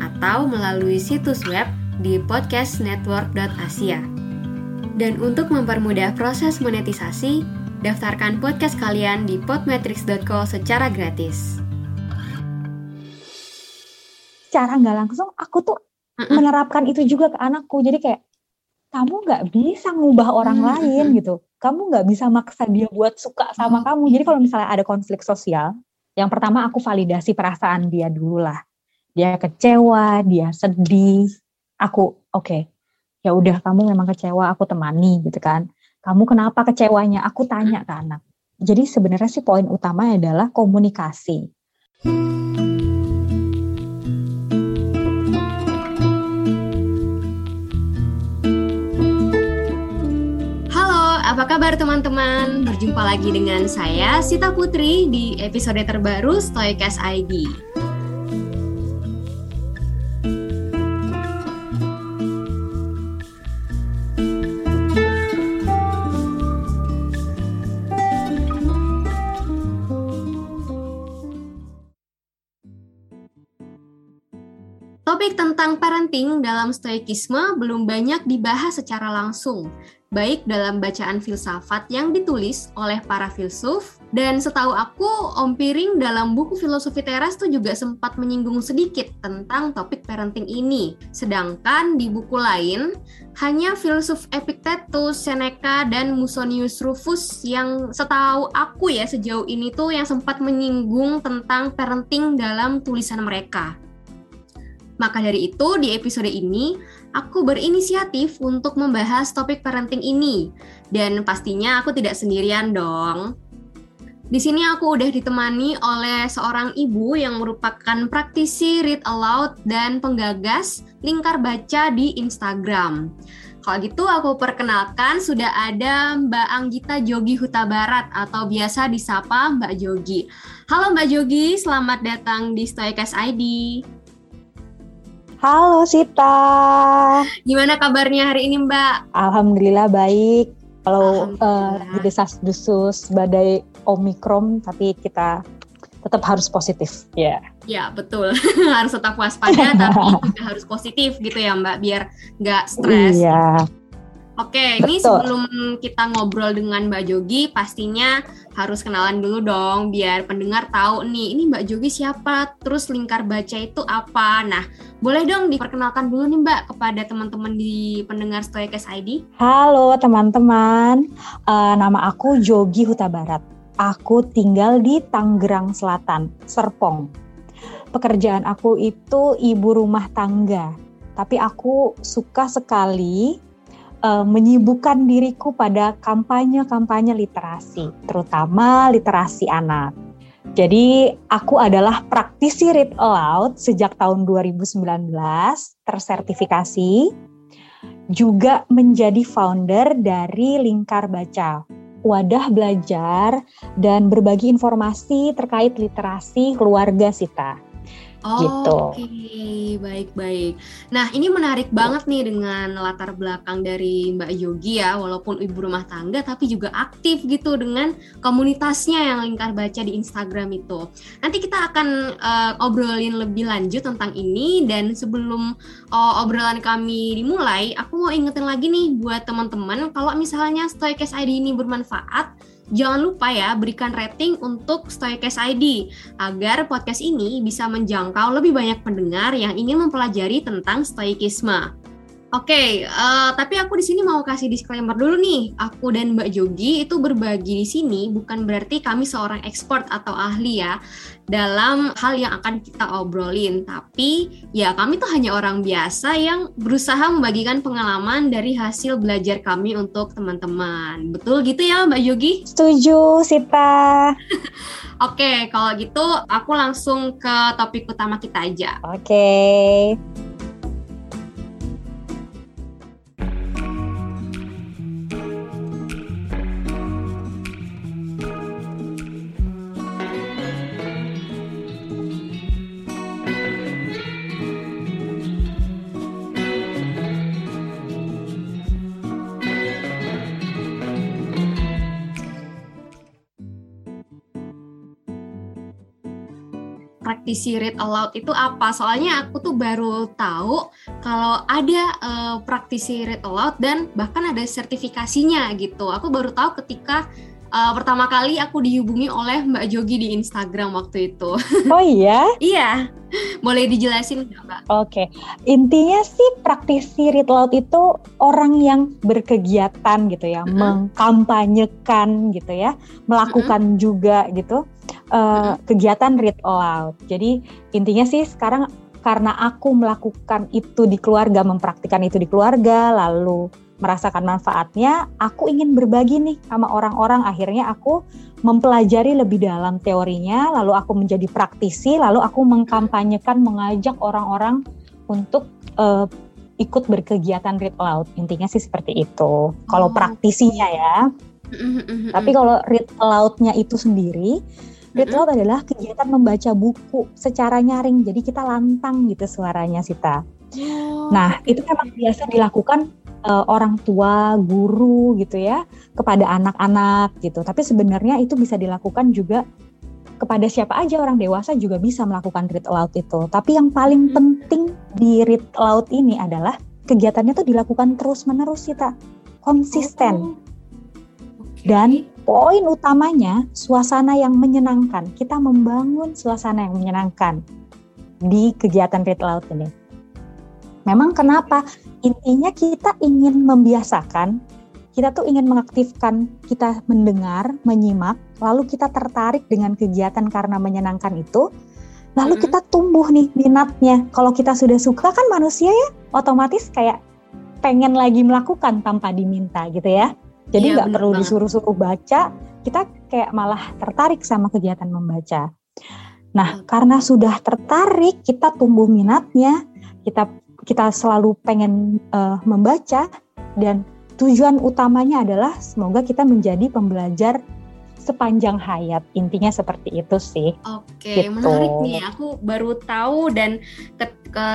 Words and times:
atau 0.00 0.48
melalui 0.48 1.00
situs 1.00 1.44
web 1.48 1.68
di 2.00 2.20
podcastnetwork.asia. 2.20 4.00
Dan 4.96 5.20
untuk 5.20 5.52
mempermudah 5.52 6.16
proses 6.16 6.56
monetisasi, 6.64 7.44
daftarkan 7.84 8.40
podcast 8.40 8.80
kalian 8.80 9.28
di 9.28 9.36
podmetrics.co 9.36 10.48
secara 10.48 10.88
gratis. 10.88 11.60
Secara 14.48 14.80
nggak 14.80 14.96
langsung 14.96 15.28
aku 15.36 15.58
tuh 15.60 15.78
Mm-mm. 16.16 16.32
menerapkan 16.32 16.88
itu 16.88 17.04
juga 17.04 17.28
ke 17.28 17.36
anakku. 17.36 17.84
Jadi 17.84 18.00
kayak 18.00 18.20
kamu 18.88 19.14
nggak 19.28 19.42
bisa 19.52 19.92
ngubah 19.92 20.28
orang 20.32 20.58
Mm, 20.64 20.66
lain 20.72 21.06
gitu. 21.20 21.44
Kamu 21.60 21.92
nggak 21.92 22.06
bisa 22.08 22.32
maksa 22.32 22.64
dia 22.64 22.88
buat 22.88 23.20
suka 23.20 23.52
sama 23.52 23.84
kamu. 23.84 24.08
Jadi 24.16 24.22
kalau 24.24 24.40
misalnya 24.40 24.72
ada 24.72 24.84
konflik 24.86 25.20
sosial, 25.20 25.76
yang 26.16 26.32
pertama 26.32 26.64
aku 26.64 26.80
validasi 26.80 27.36
perasaan 27.36 27.92
dia 27.92 28.08
dulu 28.08 28.40
lah. 28.40 28.64
Dia 29.16 29.40
kecewa, 29.40 30.20
dia 30.28 30.52
sedih. 30.52 31.24
Aku 31.80 32.20
oke, 32.36 32.68
ya 33.24 33.32
udah 33.32 33.64
kamu 33.64 33.96
memang 33.96 34.04
kecewa, 34.12 34.52
aku 34.52 34.68
temani 34.68 35.24
gitu 35.24 35.40
kan. 35.40 35.72
Kamu 36.04 36.28
kenapa 36.28 36.68
kecewanya? 36.68 37.24
Aku 37.24 37.48
tanya 37.48 37.80
ke 37.80 37.96
anak. 37.96 38.20
Jadi 38.60 38.84
sebenarnya 38.84 39.32
sih 39.32 39.40
poin 39.40 39.64
utama 39.72 40.12
adalah 40.12 40.52
komunikasi. 40.52 41.48
Halo, 50.76 51.04
apa 51.24 51.48
kabar 51.48 51.72
teman-teman? 51.80 52.68
Berjumpa 52.68 53.00
lagi 53.00 53.32
dengan 53.32 53.64
saya 53.64 54.20
Sita 54.20 54.52
Putri 54.52 55.08
di 55.08 55.40
episode 55.40 55.80
terbaru 55.88 56.36
Stoikas 56.36 57.00
ID. 57.00 57.48
Tentang 75.56 75.80
parenting 75.80 76.44
dalam 76.44 76.68
stoikisme 76.68 77.56
belum 77.56 77.88
banyak 77.88 78.28
dibahas 78.28 78.76
secara 78.76 79.08
langsung, 79.08 79.72
baik 80.12 80.44
dalam 80.44 80.84
bacaan 80.84 81.16
filsafat 81.16 81.88
yang 81.88 82.12
ditulis 82.12 82.68
oleh 82.76 83.00
para 83.08 83.32
filsuf, 83.32 83.96
dan 84.12 84.36
setahu 84.36 84.76
aku 84.76 85.08
Om 85.32 85.56
Piring 85.56 85.96
dalam 85.96 86.36
buku 86.36 86.60
Filosofi 86.60 87.00
Teras 87.00 87.40
tuh 87.40 87.48
juga 87.48 87.72
sempat 87.72 88.20
menyinggung 88.20 88.60
sedikit 88.60 89.08
tentang 89.24 89.72
topik 89.72 90.04
parenting 90.04 90.44
ini. 90.44 90.92
Sedangkan 91.08 91.96
di 91.96 92.12
buku 92.12 92.36
lain, 92.36 92.92
hanya 93.40 93.72
filsuf 93.80 94.28
Epictetus, 94.36 95.24
Seneca, 95.24 95.88
dan 95.88 96.20
Musonius 96.20 96.84
Rufus 96.84 97.40
yang 97.48 97.96
setahu 97.96 98.52
aku 98.52 98.92
ya 98.92 99.08
sejauh 99.08 99.48
ini 99.48 99.72
tuh 99.72 99.88
yang 99.88 100.04
sempat 100.04 100.36
menyinggung 100.36 101.24
tentang 101.24 101.72
parenting 101.72 102.36
dalam 102.36 102.84
tulisan 102.84 103.24
mereka. 103.24 103.85
Maka 104.96 105.20
dari 105.20 105.52
itu, 105.52 105.76
di 105.76 105.92
episode 105.92 106.28
ini, 106.28 106.76
aku 107.12 107.44
berinisiatif 107.44 108.40
untuk 108.40 108.80
membahas 108.80 109.32
topik 109.32 109.60
parenting 109.60 110.00
ini. 110.00 110.48
Dan 110.88 111.20
pastinya 111.24 111.84
aku 111.84 111.92
tidak 111.92 112.16
sendirian 112.16 112.72
dong. 112.72 113.36
Di 114.26 114.42
sini 114.42 114.66
aku 114.66 114.98
udah 114.98 115.06
ditemani 115.06 115.78
oleh 115.78 116.26
seorang 116.26 116.74
ibu 116.74 117.14
yang 117.14 117.38
merupakan 117.38 118.10
praktisi 118.10 118.82
read 118.82 118.98
aloud 119.06 119.54
dan 119.62 120.02
penggagas 120.02 120.82
lingkar 121.06 121.38
baca 121.38 121.94
di 121.94 122.10
Instagram. 122.18 123.14
Kalau 123.62 123.78
gitu 123.82 124.06
aku 124.06 124.34
perkenalkan 124.34 125.22
sudah 125.22 125.50
ada 125.70 126.18
Mbak 126.18 126.48
Anggita 126.54 127.02
Jogi 127.02 127.38
Huta 127.38 127.66
Barat 127.70 128.10
atau 128.14 128.50
biasa 128.50 128.90
disapa 128.90 129.50
Mbak 129.58 129.72
Jogi. 129.78 130.26
Halo 130.70 130.90
Mbak 130.90 131.06
Jogi, 131.06 131.54
selamat 131.58 132.02
datang 132.02 132.54
di 132.58 132.66
Stoikas 132.66 133.14
ID. 133.14 133.42
Halo 135.46 135.86
Sita. 135.86 137.22
Gimana 137.46 137.78
kabarnya 137.78 138.34
hari 138.34 138.50
ini 138.50 138.66
Mbak? 138.66 139.14
Alhamdulillah 139.14 139.86
baik. 139.86 140.50
Kalau 140.82 141.38
Alhamdulillah. 141.38 141.94
uh, 141.94 142.02
desas-desus 142.02 143.14
badai 143.14 143.62
Omikron, 143.86 144.58
tapi 144.58 144.98
kita 144.98 145.46
tetap 146.02 146.26
harus 146.26 146.50
positif. 146.50 147.06
Ya. 147.14 147.38
Ya 147.62 147.94
betul, 147.94 148.34
harus 148.74 148.90
tetap 148.90 149.14
waspada 149.14 149.70
tapi 149.78 150.18
juga 150.26 150.42
harus 150.50 150.66
positif 150.66 151.14
gitu 151.22 151.38
ya 151.38 151.54
Mbak, 151.54 151.76
biar 151.78 152.10
nggak 152.42 152.64
stres. 152.66 153.14
Iya. 153.14 153.70
Oke, 154.36 154.84
ini 154.84 155.00
Betul. 155.00 155.16
sebelum 155.16 155.42
kita 155.80 156.12
ngobrol 156.12 156.52
dengan 156.52 156.92
Mbak 156.92 157.08
Jogi, 157.08 157.48
pastinya 157.48 158.20
harus 158.52 158.84
kenalan 158.84 159.24
dulu 159.24 159.40
dong, 159.40 159.88
biar 159.88 160.28
pendengar 160.28 160.68
tahu 160.68 161.08
nih, 161.08 161.32
ini 161.32 161.48
Mbak 161.48 161.64
Jogi 161.64 161.88
siapa, 161.88 162.52
terus 162.60 162.92
lingkar 162.92 163.24
baca 163.24 163.56
itu 163.56 163.80
apa. 163.88 164.44
Nah, 164.44 164.68
boleh 165.00 165.24
dong 165.24 165.48
diperkenalkan 165.48 166.12
dulu 166.12 166.28
nih 166.28 166.40
Mbak 166.44 166.60
kepada 166.68 167.00
teman-teman 167.08 167.56
di 167.56 168.04
pendengar 168.04 168.44
Stoikas 168.44 168.84
ID. 168.84 169.24
Halo 169.40 169.96
teman-teman. 169.96 171.08
Uh, 171.48 171.72
nama 171.80 172.12
aku 172.12 172.36
Jogi 172.36 172.84
Huta 172.84 173.08
Barat. 173.08 173.40
Aku 173.80 174.20
tinggal 174.20 174.84
di 174.84 175.00
Tangerang 175.00 175.72
Selatan, 175.72 176.28
Serpong. 176.44 177.08
Pekerjaan 177.88 178.44
aku 178.44 178.76
itu 178.76 179.32
ibu 179.40 179.68
rumah 179.72 180.12
tangga. 180.12 180.76
Tapi 181.16 181.40
aku 181.40 181.96
suka 182.04 182.44
sekali 182.52 183.46
uh, 184.02 184.24
menyibukkan 184.26 185.06
diriku 185.06 185.54
pada 185.54 185.94
kampanye-kampanye 186.02 187.14
literasi, 187.14 187.92
terutama 188.04 188.90
literasi 188.92 189.46
anak. 189.48 189.94
Jadi 190.56 191.12
aku 191.28 191.60
adalah 191.60 192.06
praktisi 192.06 192.72
read 192.72 192.96
aloud 192.96 193.60
sejak 193.60 193.98
tahun 194.00 194.24
2019, 194.24 195.12
tersertifikasi, 195.84 197.12
juga 198.08 198.62
menjadi 198.70 199.26
founder 199.26 199.98
dari 199.98 200.62
Lingkar 200.62 201.10
Baca, 201.10 201.66
wadah 202.06 202.48
belajar 202.54 203.42
dan 203.74 204.06
berbagi 204.06 204.46
informasi 204.46 205.34
terkait 205.34 205.74
literasi 205.74 206.54
keluarga 206.54 207.10
Sita. 207.10 207.65
Gitu. 208.26 208.74
Oke, 208.74 209.08
baik-baik. 209.78 210.54
Nah, 210.90 211.06
ini 211.14 211.30
menarik 211.30 211.70
banget 211.70 212.10
nih 212.10 212.26
dengan 212.26 212.74
latar 212.74 213.14
belakang 213.14 213.62
dari 213.62 214.10
Mbak 214.14 214.30
Yogi 214.34 214.82
ya, 214.82 214.98
walaupun 214.98 215.38
ibu 215.38 215.58
rumah 215.62 215.86
tangga 215.86 216.26
tapi 216.26 216.50
juga 216.50 216.74
aktif 216.74 217.22
gitu 217.22 217.54
dengan 217.54 217.94
komunitasnya 218.18 219.14
yang 219.14 219.18
lingkar 219.22 219.54
baca 219.54 219.80
di 219.80 219.94
Instagram 219.94 220.50
itu. 220.58 220.90
Nanti 221.22 221.38
kita 221.38 221.70
akan 221.70 221.88
eh, 222.18 222.52
obrolin 222.64 223.14
lebih 223.22 223.46
lanjut 223.46 223.86
tentang 223.86 224.10
ini 224.18 224.66
dan 224.66 224.90
sebelum 224.92 225.54
eh, 225.92 226.14
obrolan 226.22 226.58
kami 226.58 227.22
dimulai, 227.22 227.72
aku 227.78 228.06
mau 228.06 228.10
ingetin 228.10 228.44
lagi 228.44 228.66
nih 228.66 228.98
buat 228.98 229.22
teman-teman 229.22 229.94
kalau 229.94 230.12
misalnya 230.18 230.66
Stoikes 230.66 231.14
ID 231.14 231.38
ini 231.38 231.54
bermanfaat, 231.54 232.55
Jangan 232.66 232.98
lupa 232.98 233.30
ya 233.30 233.54
berikan 233.54 233.94
rating 233.94 234.42
untuk 234.42 234.90
Stoikes 234.90 235.38
ID 235.38 235.86
agar 236.18 236.66
podcast 236.66 236.98
ini 236.98 237.38
bisa 237.38 237.70
menjangkau 237.70 238.34
lebih 238.34 238.50
banyak 238.50 238.82
pendengar 238.82 239.38
yang 239.38 239.54
ingin 239.54 239.86
mempelajari 239.86 240.42
tentang 240.42 240.82
stoikisme. 240.82 241.85
Oke, 242.34 242.82
uh, 242.82 243.30
tapi 243.38 243.54
aku 243.54 243.78
di 243.78 243.86
sini 243.86 244.02
mau 244.02 244.18
kasih 244.26 244.50
disclaimer 244.50 244.98
dulu 244.98 245.14
nih. 245.14 245.54
Aku 245.62 245.94
dan 245.94 246.18
Mbak 246.18 246.34
Jogi 246.34 246.82
itu 246.82 246.98
berbagi 246.98 247.62
di 247.62 247.66
sini 247.66 248.10
bukan 248.10 248.42
berarti 248.42 248.82
kami 248.82 249.06
seorang 249.06 249.46
expert 249.46 249.86
atau 249.94 250.10
ahli 250.10 250.58
ya 250.58 250.82
dalam 251.30 251.94
hal 251.94 252.18
yang 252.18 252.34
akan 252.42 252.58
kita 252.66 252.82
obrolin. 252.98 253.62
Tapi 253.62 254.42
ya 254.50 254.74
kami 254.74 254.98
tuh 254.98 255.06
hanya 255.14 255.38
orang 255.38 255.62
biasa 255.62 256.18
yang 256.18 256.50
berusaha 256.58 257.14
membagikan 257.14 257.62
pengalaman 257.62 258.26
dari 258.26 258.58
hasil 258.58 258.98
belajar 258.98 259.38
kami 259.46 259.78
untuk 259.78 260.10
teman-teman. 260.18 261.14
Betul 261.14 261.46
gitu 261.46 261.62
ya 261.62 261.86
Mbak 261.86 262.00
Jogi? 262.10 262.32
Setuju, 262.42 263.22
Sita. 263.22 264.10
Oke, 265.06 265.46
kalau 265.54 265.78
gitu 265.78 266.02
aku 266.26 266.50
langsung 266.58 267.22
ke 267.22 267.36
topik 267.54 267.86
utama 267.86 268.18
kita 268.18 268.50
aja. 268.50 268.82
Oke. 268.82 269.94
Praktisi 297.26 297.58
read 297.58 297.74
aloud 297.82 298.14
itu 298.14 298.30
apa? 298.30 298.70
Soalnya 298.70 299.26
aku 299.26 299.42
tuh 299.42 299.58
baru 299.58 300.06
tahu 300.14 300.70
kalau 301.02 301.42
ada 301.50 301.82
uh, 301.98 302.36
praktisi 302.46 303.02
read 303.02 303.18
aloud 303.26 303.58
dan 303.58 303.90
bahkan 303.98 304.30
ada 304.30 304.46
sertifikasinya 304.46 305.50
gitu. 305.58 305.90
Aku 305.90 306.06
baru 306.06 306.30
tahu 306.30 306.62
ketika 306.62 307.10
uh, 307.50 307.74
pertama 307.74 308.06
kali 308.06 308.38
aku 308.38 308.62
dihubungi 308.62 309.10
oleh 309.10 309.42
Mbak 309.42 309.66
Jogi 309.74 310.06
di 310.06 310.08
Instagram 310.14 310.78
waktu 310.78 311.18
itu. 311.18 311.34
Oh 311.66 311.82
iya? 311.82 312.30
iya. 312.38 312.94
Boleh 313.42 313.66
dijelasin 313.66 314.30
nggak 314.30 314.42
Mbak? 314.46 314.60
Oke, 314.70 314.86
okay. 314.86 315.06
intinya 315.50 316.06
sih 316.06 316.30
praktisi 316.46 317.10
read 317.10 317.26
aloud 317.26 317.50
itu 317.58 317.98
orang 318.22 318.62
yang 318.62 318.94
berkegiatan 319.02 319.98
gitu 320.14 320.26
ya, 320.30 320.46
mm 320.46 320.54
-hmm. 320.54 320.58
mengkampanyekan 320.62 322.30
gitu 322.30 322.54
ya, 322.54 322.78
melakukan 323.10 323.62
mm 323.62 323.70
-hmm. 323.74 323.82
juga 323.82 324.30
gitu 324.30 324.62
uh, 325.10 325.58
kegiatan 325.66 326.18
read 326.18 326.38
aloud. 326.42 326.96
Jadi 327.06 327.42
intinya 327.74 328.04
sih 328.06 328.24
sekarang 328.24 328.66
karena 329.06 329.38
aku 329.38 329.70
melakukan 329.70 330.50
itu 330.50 330.82
di 330.90 330.98
keluarga, 330.98 331.46
mempraktikkan 331.46 332.02
itu 332.02 332.18
di 332.18 332.26
keluarga, 332.26 332.90
lalu 332.90 333.46
merasakan 333.76 334.24
manfaatnya, 334.24 335.06
aku 335.20 335.52
ingin 335.52 335.76
berbagi 335.76 336.18
nih 336.18 336.36
sama 336.48 336.66
orang-orang. 336.72 337.22
Akhirnya 337.22 337.70
aku 337.70 338.02
mempelajari 338.42 339.14
lebih 339.14 339.46
dalam 339.46 339.78
teorinya, 339.78 340.50
lalu 340.58 340.72
aku 340.74 340.96
menjadi 340.96 341.28
praktisi, 341.28 342.00
lalu 342.00 342.18
aku 342.24 342.42
mengkampanyekan, 342.42 343.44
mengajak 343.44 343.94
orang-orang 344.00 344.64
untuk 345.06 345.46
uh, 345.78 346.08
ikut 346.56 346.88
berkegiatan 346.88 347.60
read 347.60 347.76
aloud. 347.76 348.08
Intinya 348.16 348.48
sih 348.48 348.64
seperti 348.64 348.96
itu. 348.96 349.52
Kalau 349.68 349.88
oh. 349.88 349.94
praktisinya 349.94 350.66
ya. 350.66 350.96
Tapi 352.10 352.30
kalau 352.34 352.58
read 352.66 352.90
aloud-nya 352.98 353.54
itu 353.54 353.78
sendiri, 353.78 354.42
Read 354.96 355.12
aloud 355.12 355.28
adalah 355.28 355.60
kegiatan 355.60 356.08
membaca 356.08 356.56
buku 356.56 357.12
secara 357.12 357.60
nyaring, 357.60 358.00
jadi 358.00 358.16
kita 358.24 358.40
lantang 358.40 359.04
gitu 359.12 359.28
suaranya 359.28 359.84
Sita. 359.84 360.24
Oh. 360.56 361.12
Nah 361.12 361.36
itu 361.44 361.60
memang 361.60 361.92
biasa 361.92 362.24
dilakukan 362.32 362.88
uh, 363.28 363.44
orang 363.44 363.76
tua, 363.84 364.40
guru 364.40 365.12
gitu 365.20 365.36
ya 365.36 365.68
kepada 365.92 366.24
anak-anak 366.40 367.12
gitu. 367.20 367.44
Tapi 367.44 367.60
sebenarnya 367.60 368.16
itu 368.24 368.40
bisa 368.40 368.56
dilakukan 368.56 369.12
juga 369.12 369.44
kepada 370.16 370.48
siapa 370.48 370.80
aja 370.80 370.96
orang 370.96 371.20
dewasa 371.20 371.52
juga 371.60 371.76
bisa 371.76 372.08
melakukan 372.08 372.48
read 372.48 372.64
aloud 372.64 372.88
itu. 372.96 373.28
Tapi 373.28 373.52
yang 373.52 373.68
paling 373.68 374.16
penting 374.16 374.72
di 374.96 375.28
read 375.28 375.44
aloud 375.60 375.92
ini 375.92 376.16
adalah 376.16 376.56
kegiatannya 376.88 377.36
tuh 377.36 377.44
dilakukan 377.44 378.00
terus 378.00 378.24
menerus 378.24 378.64
kita 378.64 378.96
konsisten. 379.44 380.40
Oh. 380.40 380.45
Dan 381.66 382.06
poin 382.22 382.62
utamanya 382.70 383.42
suasana 383.50 384.14
yang 384.14 384.38
menyenangkan. 384.38 385.10
Kita 385.18 385.42
membangun 385.42 386.14
suasana 386.14 386.70
yang 386.70 386.78
menyenangkan 386.78 387.42
di 388.22 388.54
kegiatan 388.54 389.02
read 389.02 389.18
aloud 389.18 389.42
ini. 389.50 389.66
Memang 390.86 391.10
kenapa? 391.10 391.66
Intinya 392.06 392.54
kita 392.54 392.94
ingin 393.02 393.42
membiasakan, 393.42 394.38
kita 394.94 395.10
tuh 395.10 395.26
ingin 395.26 395.50
mengaktifkan, 395.50 396.30
kita 396.46 396.86
mendengar, 396.86 397.50
menyimak, 397.66 398.14
lalu 398.38 398.62
kita 398.70 398.86
tertarik 398.94 399.42
dengan 399.50 399.74
kegiatan 399.74 400.30
karena 400.30 400.62
menyenangkan 400.62 401.18
itu, 401.18 401.50
lalu 402.14 402.38
kita 402.38 402.62
tumbuh 402.70 403.10
nih 403.10 403.26
minatnya. 403.34 404.06
Kalau 404.14 404.30
kita 404.30 404.54
sudah 404.54 404.78
suka 404.78 405.10
kan 405.10 405.26
manusia 405.26 405.74
ya 405.74 405.88
otomatis 406.14 406.70
kayak 406.70 407.02
pengen 407.58 407.98
lagi 407.98 408.22
melakukan 408.22 408.86
tanpa 408.86 409.10
diminta 409.10 409.66
gitu 409.74 409.90
ya. 409.90 410.14
Jadi 410.50 410.66
iya, 410.70 410.74
nggak 410.78 410.88
ya, 410.90 410.94
perlu 410.94 411.10
disuruh-suruh 411.18 411.76
baca, 411.76 412.20
kita 412.62 412.80
kayak 413.10 413.30
malah 413.34 413.74
tertarik 413.78 414.22
sama 414.22 414.50
kegiatan 414.50 414.86
membaca. 414.86 415.50
Nah, 416.36 416.62
karena 416.68 417.00
sudah 417.00 417.40
tertarik, 417.40 418.20
kita 418.22 418.52
tumbuh 418.54 418.86
minatnya, 418.86 419.64
kita 420.04 420.28
kita 420.66 420.90
selalu 420.90 421.38
pengen 421.46 422.02
uh, 422.10 422.42
membaca 422.42 423.06
dan 423.56 423.86
tujuan 424.18 424.58
utamanya 424.58 425.22
adalah 425.22 425.54
semoga 425.62 426.02
kita 426.02 426.26
menjadi 426.26 426.66
pembelajar 426.68 427.38
sepanjang 428.06 428.54
hayat. 428.60 429.02
Intinya 429.18 429.50
seperti 429.50 429.98
itu 429.98 430.16
sih. 430.22 430.50
Oke, 430.62 431.26
gitu. 431.26 431.34
menarik 431.34 431.72
nih. 431.82 431.98
Aku 432.14 432.38
baru 432.38 432.78
tahu 432.78 433.34
dan 433.34 433.58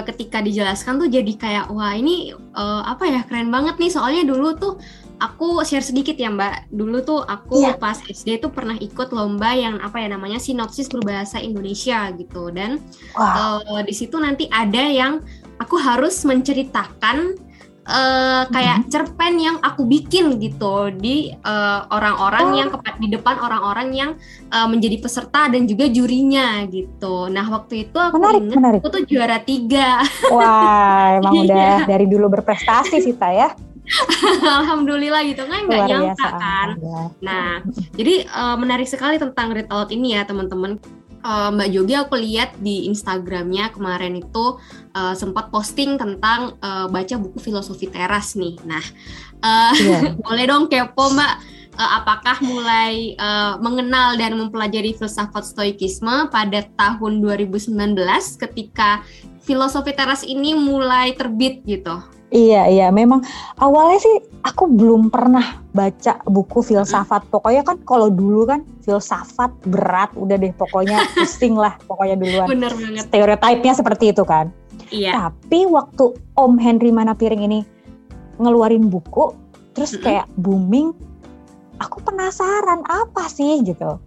ketika 0.07 0.39
dijelaskan 0.39 1.03
tuh 1.03 1.09
jadi 1.11 1.33
kayak 1.35 1.65
wah 1.73 1.91
ini 1.91 2.31
uh, 2.31 2.83
apa 2.87 3.03
ya 3.11 3.21
keren 3.27 3.51
banget 3.51 3.75
nih. 3.75 3.91
Soalnya 3.91 4.23
dulu 4.23 4.55
tuh 4.55 4.73
aku 5.21 5.61
share 5.61 5.85
sedikit 5.85 6.17
ya 6.17 6.33
Mbak. 6.33 6.73
Dulu 6.73 6.97
tuh 7.05 7.21
aku 7.21 7.61
yeah. 7.61 7.77
pas 7.77 8.01
SD 8.01 8.41
tuh 8.41 8.49
pernah 8.49 8.75
ikut 8.81 9.13
lomba 9.13 9.53
yang 9.53 9.77
apa 9.77 10.01
ya 10.01 10.09
namanya 10.09 10.41
sinopsis 10.41 10.89
berbahasa 10.89 11.37
Indonesia 11.37 12.09
gitu 12.17 12.49
dan 12.49 12.81
wow. 13.13 13.61
uh, 13.61 13.81
di 13.85 13.93
situ 13.93 14.17
nanti 14.17 14.49
ada 14.49 14.81
yang 14.81 15.21
aku 15.61 15.77
harus 15.77 16.25
menceritakan 16.25 17.37
uh, 17.85 18.43
kayak 18.49 18.81
mm-hmm. 18.81 18.91
cerpen 18.91 19.33
yang 19.37 19.57
aku 19.61 19.85
bikin 19.85 20.41
gitu 20.41 20.89
di 20.89 21.29
uh, 21.45 21.85
orang-orang 21.93 22.45
oh. 22.49 22.57
yang 22.57 22.69
di 22.97 23.07
depan 23.13 23.37
orang-orang 23.37 23.89
yang 23.93 24.11
uh, 24.49 24.65
menjadi 24.65 24.97
peserta 24.97 25.53
dan 25.53 25.69
juga 25.69 25.85
jurinya 25.85 26.65
gitu. 26.65 27.29
Nah 27.29 27.45
waktu 27.49 27.89
itu 27.89 27.97
aku 28.01 28.17
menarik, 28.17 28.41
ingat 28.41 28.57
menarik. 28.57 28.79
aku 28.81 28.89
tuh 28.89 29.03
juara 29.05 29.37
tiga. 29.45 30.01
Wah 30.33 31.21
emang 31.21 31.33
udah 31.45 31.85
dari 31.85 32.05
dulu 32.09 32.25
berprestasi 32.33 32.97
sih 33.05 33.13
ya. 33.13 33.53
Alhamdulillah 34.61 35.21
gitu 35.27 35.43
kan 35.45 35.67
nggak 35.67 35.83
nyangka 35.87 36.29
kan. 36.35 36.67
Nah, 37.19 37.59
jadi 37.95 38.27
uh, 38.31 38.55
menarik 38.55 38.87
sekali 38.87 39.19
tentang 39.19 39.51
read 39.51 39.67
aloud 39.67 39.91
ini 39.91 40.15
ya 40.17 40.23
teman-teman. 40.23 40.79
Uh, 41.21 41.53
Mbak 41.53 41.69
Jogi 41.69 41.93
aku 41.93 42.17
lihat 42.17 42.57
di 42.65 42.89
Instagramnya 42.89 43.69
kemarin 43.69 44.17
itu 44.17 44.57
uh, 44.97 45.13
sempat 45.13 45.53
posting 45.53 45.93
tentang 45.93 46.57
uh, 46.65 46.89
baca 46.89 47.13
buku 47.21 47.37
filosofi 47.37 47.85
teras 47.85 48.33
nih. 48.33 48.57
Nah, 48.65 48.81
uh, 49.45 49.73
yeah. 49.77 50.17
boleh 50.25 50.45
dong 50.49 50.65
kepo 50.65 51.13
Mbak, 51.13 51.33
uh, 51.77 51.89
apakah 52.01 52.41
mulai 52.41 53.13
uh, 53.21 53.61
mengenal 53.61 54.17
dan 54.17 54.33
mempelajari 54.33 54.97
filsafat 54.97 55.45
stoikisme 55.45 56.33
pada 56.33 56.65
tahun 56.73 57.21
2019 57.21 57.69
ketika 58.41 59.05
filosofi 59.45 59.93
teras 59.93 60.25
ini 60.25 60.57
mulai 60.57 61.13
terbit 61.13 61.61
gitu? 61.69 62.01
Iya 62.31 62.71
iya 62.71 62.87
memang 62.95 63.19
awalnya 63.59 63.99
sih 63.99 64.15
aku 64.47 64.71
belum 64.71 65.11
pernah 65.11 65.59
baca 65.75 66.23
buku 66.23 66.63
filsafat 66.63 67.27
pokoknya 67.27 67.67
kan 67.67 67.83
kalau 67.83 68.07
dulu 68.07 68.47
kan 68.47 68.63
filsafat 68.87 69.51
berat 69.67 70.15
udah 70.15 70.39
deh 70.39 70.55
pokoknya 70.55 71.03
pusing 71.19 71.59
lah 71.59 71.75
pokoknya 71.83 72.15
duluan. 72.15 72.47
Bener 72.47 72.71
banget. 72.71 73.03
Stereotipnya 73.11 73.73
seperti 73.75 74.15
itu 74.15 74.23
kan. 74.23 74.47
Iya. 74.95 75.27
Tapi 75.27 75.67
waktu 75.67 76.15
Om 76.39 76.55
Henry 76.55 76.95
Manapiring 76.95 77.43
ini 77.43 77.59
ngeluarin 78.39 78.87
buku 78.87 79.35
terus 79.75 79.95
kayak 79.99 80.27
booming, 80.39 80.95
aku 81.79 81.99
penasaran 82.03 82.83
apa 82.87 83.27
sih 83.27 83.59
gitu. 83.63 83.99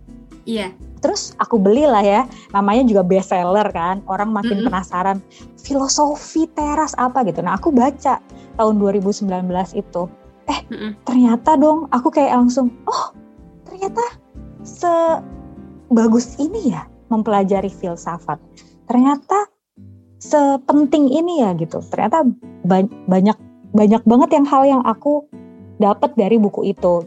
Iya 0.45 0.73
terus 1.05 1.37
aku 1.37 1.61
belilah 1.61 2.01
ya 2.01 2.25
namanya 2.57 2.89
juga 2.89 3.05
best 3.05 3.29
seller 3.29 3.69
kan 3.77 4.01
orang 4.09 4.33
makin 4.33 4.57
mm 4.57 4.61
-hmm. 4.65 4.69
penasaran 4.73 5.19
filosofi 5.61 6.49
teras 6.57 6.97
apa 6.97 7.21
gitu 7.29 7.45
nah 7.45 7.61
aku 7.61 7.69
baca 7.69 8.25
tahun 8.57 8.75
2019 8.81 9.29
itu 9.77 10.03
eh 10.49 10.61
mm 10.65 10.73
-hmm. 10.73 10.91
ternyata 11.05 11.61
dong 11.61 11.93
aku 11.93 12.09
kayak 12.09 12.33
langsung 12.41 12.73
oh 12.89 13.13
ternyata 13.69 14.01
sebagus 14.65 16.41
ini 16.41 16.73
ya 16.73 16.89
mempelajari 17.13 17.69
filsafat 17.69 18.41
ternyata 18.89 19.53
sepenting 20.25 21.13
ini 21.13 21.45
ya 21.45 21.53
gitu 21.53 21.85
ternyata 21.93 22.25
ba 22.65 22.81
banyak 23.05 23.37
banyak 23.77 24.01
banget 24.09 24.41
yang 24.41 24.47
hal 24.49 24.63
yang 24.65 24.83
aku 24.89 25.29
dapat 25.77 26.15
dari 26.15 26.39
buku 26.39 26.71
itu. 26.71 27.03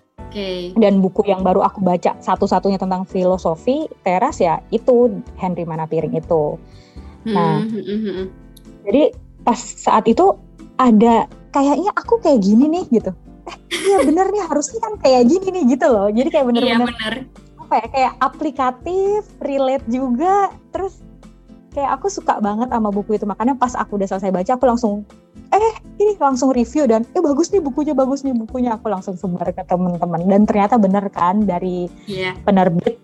Dan 0.77 1.01
buku 1.01 1.25
yang 1.25 1.41
baru 1.41 1.65
aku 1.65 1.81
baca 1.81 2.15
satu-satunya 2.19 2.77
tentang 2.77 3.03
filosofi 3.03 3.89
teras 4.01 4.37
ya 4.37 4.61
itu 4.69 5.21
Henry 5.35 5.65
Manapiring 5.65 6.13
itu. 6.15 6.57
Nah, 7.27 7.65
Hmm, 7.65 7.73
hmm, 7.73 7.83
hmm, 7.83 7.99
hmm. 8.05 8.27
Jadi 8.87 9.03
pas 9.43 9.59
saat 9.59 10.07
itu 10.07 10.31
ada 10.77 11.27
kayaknya 11.51 11.91
aku 11.97 12.21
kayak 12.23 12.39
gini 12.39 12.69
nih 12.71 12.85
gitu. 12.93 13.11
Eh 13.47 13.55
iya 13.87 13.97
bener 14.03 14.31
nih 14.31 14.43
harusnya 14.47 14.79
kan 14.79 14.93
kayak 15.01 15.27
gini 15.27 15.47
nih 15.51 15.63
gitu 15.75 15.85
loh. 15.89 16.07
Jadi 16.07 16.29
kayak 16.31 16.45
Iya 16.45 16.49
bener-bener 16.51 16.87
benar. 16.87 17.13
apa 17.67 17.73
ya 17.83 17.87
kayak 17.91 18.13
aplikatif, 18.23 19.21
relate 19.43 19.85
juga. 19.91 20.51
Terus 20.71 21.03
kayak 21.75 21.99
aku 21.99 22.07
suka 22.07 22.39
banget 22.39 22.71
sama 22.71 22.89
buku 22.93 23.19
itu. 23.19 23.27
Makanya 23.27 23.59
pas 23.59 23.75
aku 23.75 23.99
udah 23.99 24.07
selesai 24.07 24.31
baca 24.31 24.51
aku 24.55 24.65
langsung 24.67 25.03
eh 25.51 25.75
ini 25.97 26.13
langsung 26.17 26.53
review 26.53 26.85
dan 26.85 27.03
eh 27.13 27.21
bagus 27.21 27.49
nih 27.49 27.61
bukunya 27.61 27.93
bagus 27.97 28.21
nih 28.21 28.33
bukunya 28.33 28.77
aku 28.77 28.87
langsung 28.89 29.17
sebar 29.17 29.49
ke 29.51 29.63
teman-teman 29.65 30.21
dan 30.25 30.41
ternyata 30.45 30.75
bener 30.77 31.05
kan 31.09 31.43
dari 31.43 31.89
Iya. 32.05 32.37
penerbit 32.45 32.97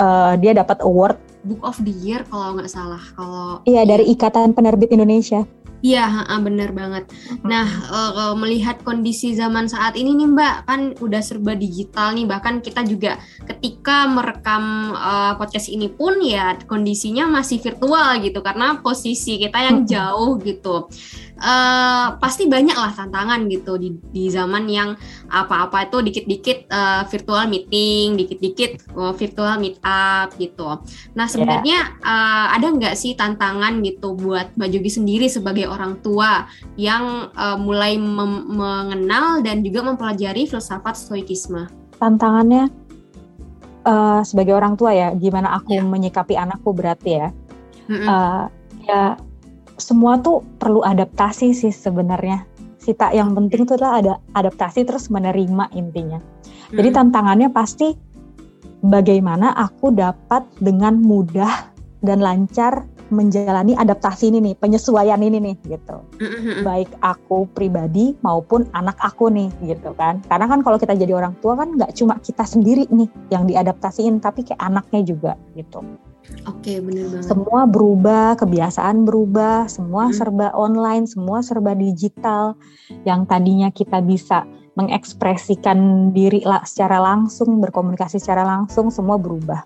eh, 0.00 0.34
dia 0.40 0.52
dapat 0.56 0.80
award 0.84 1.16
Book 1.46 1.62
of 1.62 1.78
the 1.86 1.94
Year 2.02 2.26
kalau 2.26 2.58
nggak 2.58 2.66
salah. 2.66 3.00
Kalau 3.14 3.62
iya 3.62 3.86
dari 3.86 4.10
Ikatan 4.10 4.58
Penerbit 4.58 4.90
Indonesia 4.90 5.46
Iya, 5.78 6.26
bener 6.42 6.74
banget. 6.74 7.06
Nah, 7.46 7.62
kalau 7.86 8.34
melihat 8.34 8.82
kondisi 8.82 9.38
zaman 9.38 9.70
saat 9.70 9.94
ini 9.94 10.10
nih 10.10 10.26
Mbak, 10.34 10.54
kan 10.66 10.80
udah 10.98 11.22
serba 11.22 11.54
digital 11.54 12.18
nih. 12.18 12.26
Bahkan 12.26 12.66
kita 12.66 12.82
juga 12.82 13.22
ketika 13.46 14.10
merekam 14.10 14.90
eh, 14.90 15.32
podcast 15.38 15.70
ini 15.70 15.86
pun 15.86 16.18
ya 16.18 16.58
kondisinya 16.66 17.30
masih 17.30 17.62
virtual 17.62 18.18
gitu 18.26 18.42
karena 18.42 18.82
posisi 18.82 19.38
kita 19.38 19.58
yang 19.62 19.86
jauh 19.86 20.34
gitu. 20.42 20.90
Eh, 21.38 22.06
pasti 22.18 22.50
banyak 22.50 22.74
lah 22.74 22.90
tantangan 22.90 23.46
gitu 23.46 23.78
di, 23.78 23.94
di 24.10 24.26
zaman 24.26 24.66
yang 24.66 24.98
apa-apa 25.30 25.86
itu 25.86 26.02
dikit-dikit 26.02 26.66
eh, 26.66 27.02
virtual 27.06 27.46
meeting, 27.46 28.18
dikit-dikit 28.18 28.70
eh, 28.90 29.12
virtual 29.14 29.54
meet 29.62 29.78
up 29.86 30.34
gitu. 30.34 30.82
Nah 31.14 31.30
sebenarnya 31.30 31.94
eh, 32.02 32.46
ada 32.58 32.66
nggak 32.74 32.98
sih 32.98 33.14
tantangan 33.14 33.78
gitu 33.86 34.18
buat 34.18 34.50
Mbak 34.58 34.68
Jogi 34.74 34.90
sendiri 34.90 35.26
sebagai 35.30 35.70
orang 35.70 36.02
tua 36.02 36.50
yang 36.74 37.30
eh, 37.30 37.54
mulai 37.54 37.94
mengenal 37.94 39.38
dan 39.40 39.62
juga 39.62 39.86
mempelajari 39.86 40.50
filsafat 40.50 40.98
stoikisme? 40.98 41.70
tantangannya 41.98 42.70
eh, 43.82 44.20
sebagai 44.22 44.54
orang 44.54 44.74
tua 44.74 44.94
ya 44.94 45.10
gimana 45.14 45.54
aku 45.58 45.74
Ya. 45.74 45.82
menyikapi 45.82 46.34
anakku 46.34 46.70
berarti 46.70 47.10
ya 47.10 47.28
Mm-mm. 47.90 48.06
Eh, 48.06 48.44
ya 48.86 49.02
semua 49.78 50.18
tuh 50.18 50.42
perlu 50.58 50.82
adaptasi 50.82 51.54
sih 51.54 51.72
sebenarnya. 51.72 52.44
Sita 52.78 53.14
yang 53.14 53.34
penting 53.34 53.64
tuh 53.64 53.78
adalah 53.78 53.94
ada 54.02 54.14
adaptasi 54.34 54.86
terus 54.86 55.08
menerima 55.08 55.70
intinya. 55.74 56.18
Jadi 56.74 56.88
Mm-mm. 56.90 56.98
tantangannya 56.98 57.48
pasti 57.54 57.94
bagaimana 58.84 59.54
aku 59.54 59.94
dapat 59.94 60.46
dengan 60.58 60.98
mudah 60.98 61.70
dan 62.04 62.22
lancar 62.22 62.86
menjalani 63.08 63.72
adaptasi 63.72 64.28
ini 64.28 64.52
nih 64.52 64.54
penyesuaian 64.60 65.18
ini 65.24 65.40
nih 65.40 65.56
gitu. 65.64 65.96
Mm-mm. 66.20 66.60
baik 66.60 66.92
aku 67.00 67.48
pribadi 67.56 68.12
maupun 68.20 68.68
anak 68.76 69.00
aku 69.00 69.32
nih 69.32 69.48
gitu 69.64 69.96
kan. 69.96 70.20
Karena 70.28 70.46
kan 70.46 70.60
kalau 70.60 70.76
kita 70.76 70.92
jadi 70.92 71.16
orang 71.16 71.34
tua 71.40 71.56
kan 71.56 71.74
nggak 71.74 71.96
cuma 71.96 72.20
kita 72.20 72.44
sendiri 72.44 72.84
nih 72.92 73.08
yang 73.32 73.48
diadaptasiin 73.48 74.20
tapi 74.20 74.44
kayak 74.44 74.60
anaknya 74.60 75.00
juga 75.02 75.32
gitu 75.56 75.80
Oke, 76.44 76.80
bener 76.80 77.08
banget. 77.08 77.28
semua 77.28 77.64
berubah 77.64 78.36
kebiasaan 78.36 79.04
berubah 79.04 79.68
semua 79.68 80.08
Mm. 80.08 80.14
serba 80.16 80.48
online 80.52 81.04
semua 81.08 81.40
serba 81.40 81.72
digital 81.72 82.56
yang 83.08 83.24
tadinya 83.24 83.72
kita 83.72 84.00
bisa 84.04 84.44
mengekspresikan 84.76 86.10
diri 86.14 86.44
lah 86.44 86.62
secara 86.62 87.00
langsung 87.00 87.58
berkomunikasi 87.58 88.20
secara 88.20 88.44
langsung 88.44 88.92
semua 88.92 89.16
berubah 89.16 89.64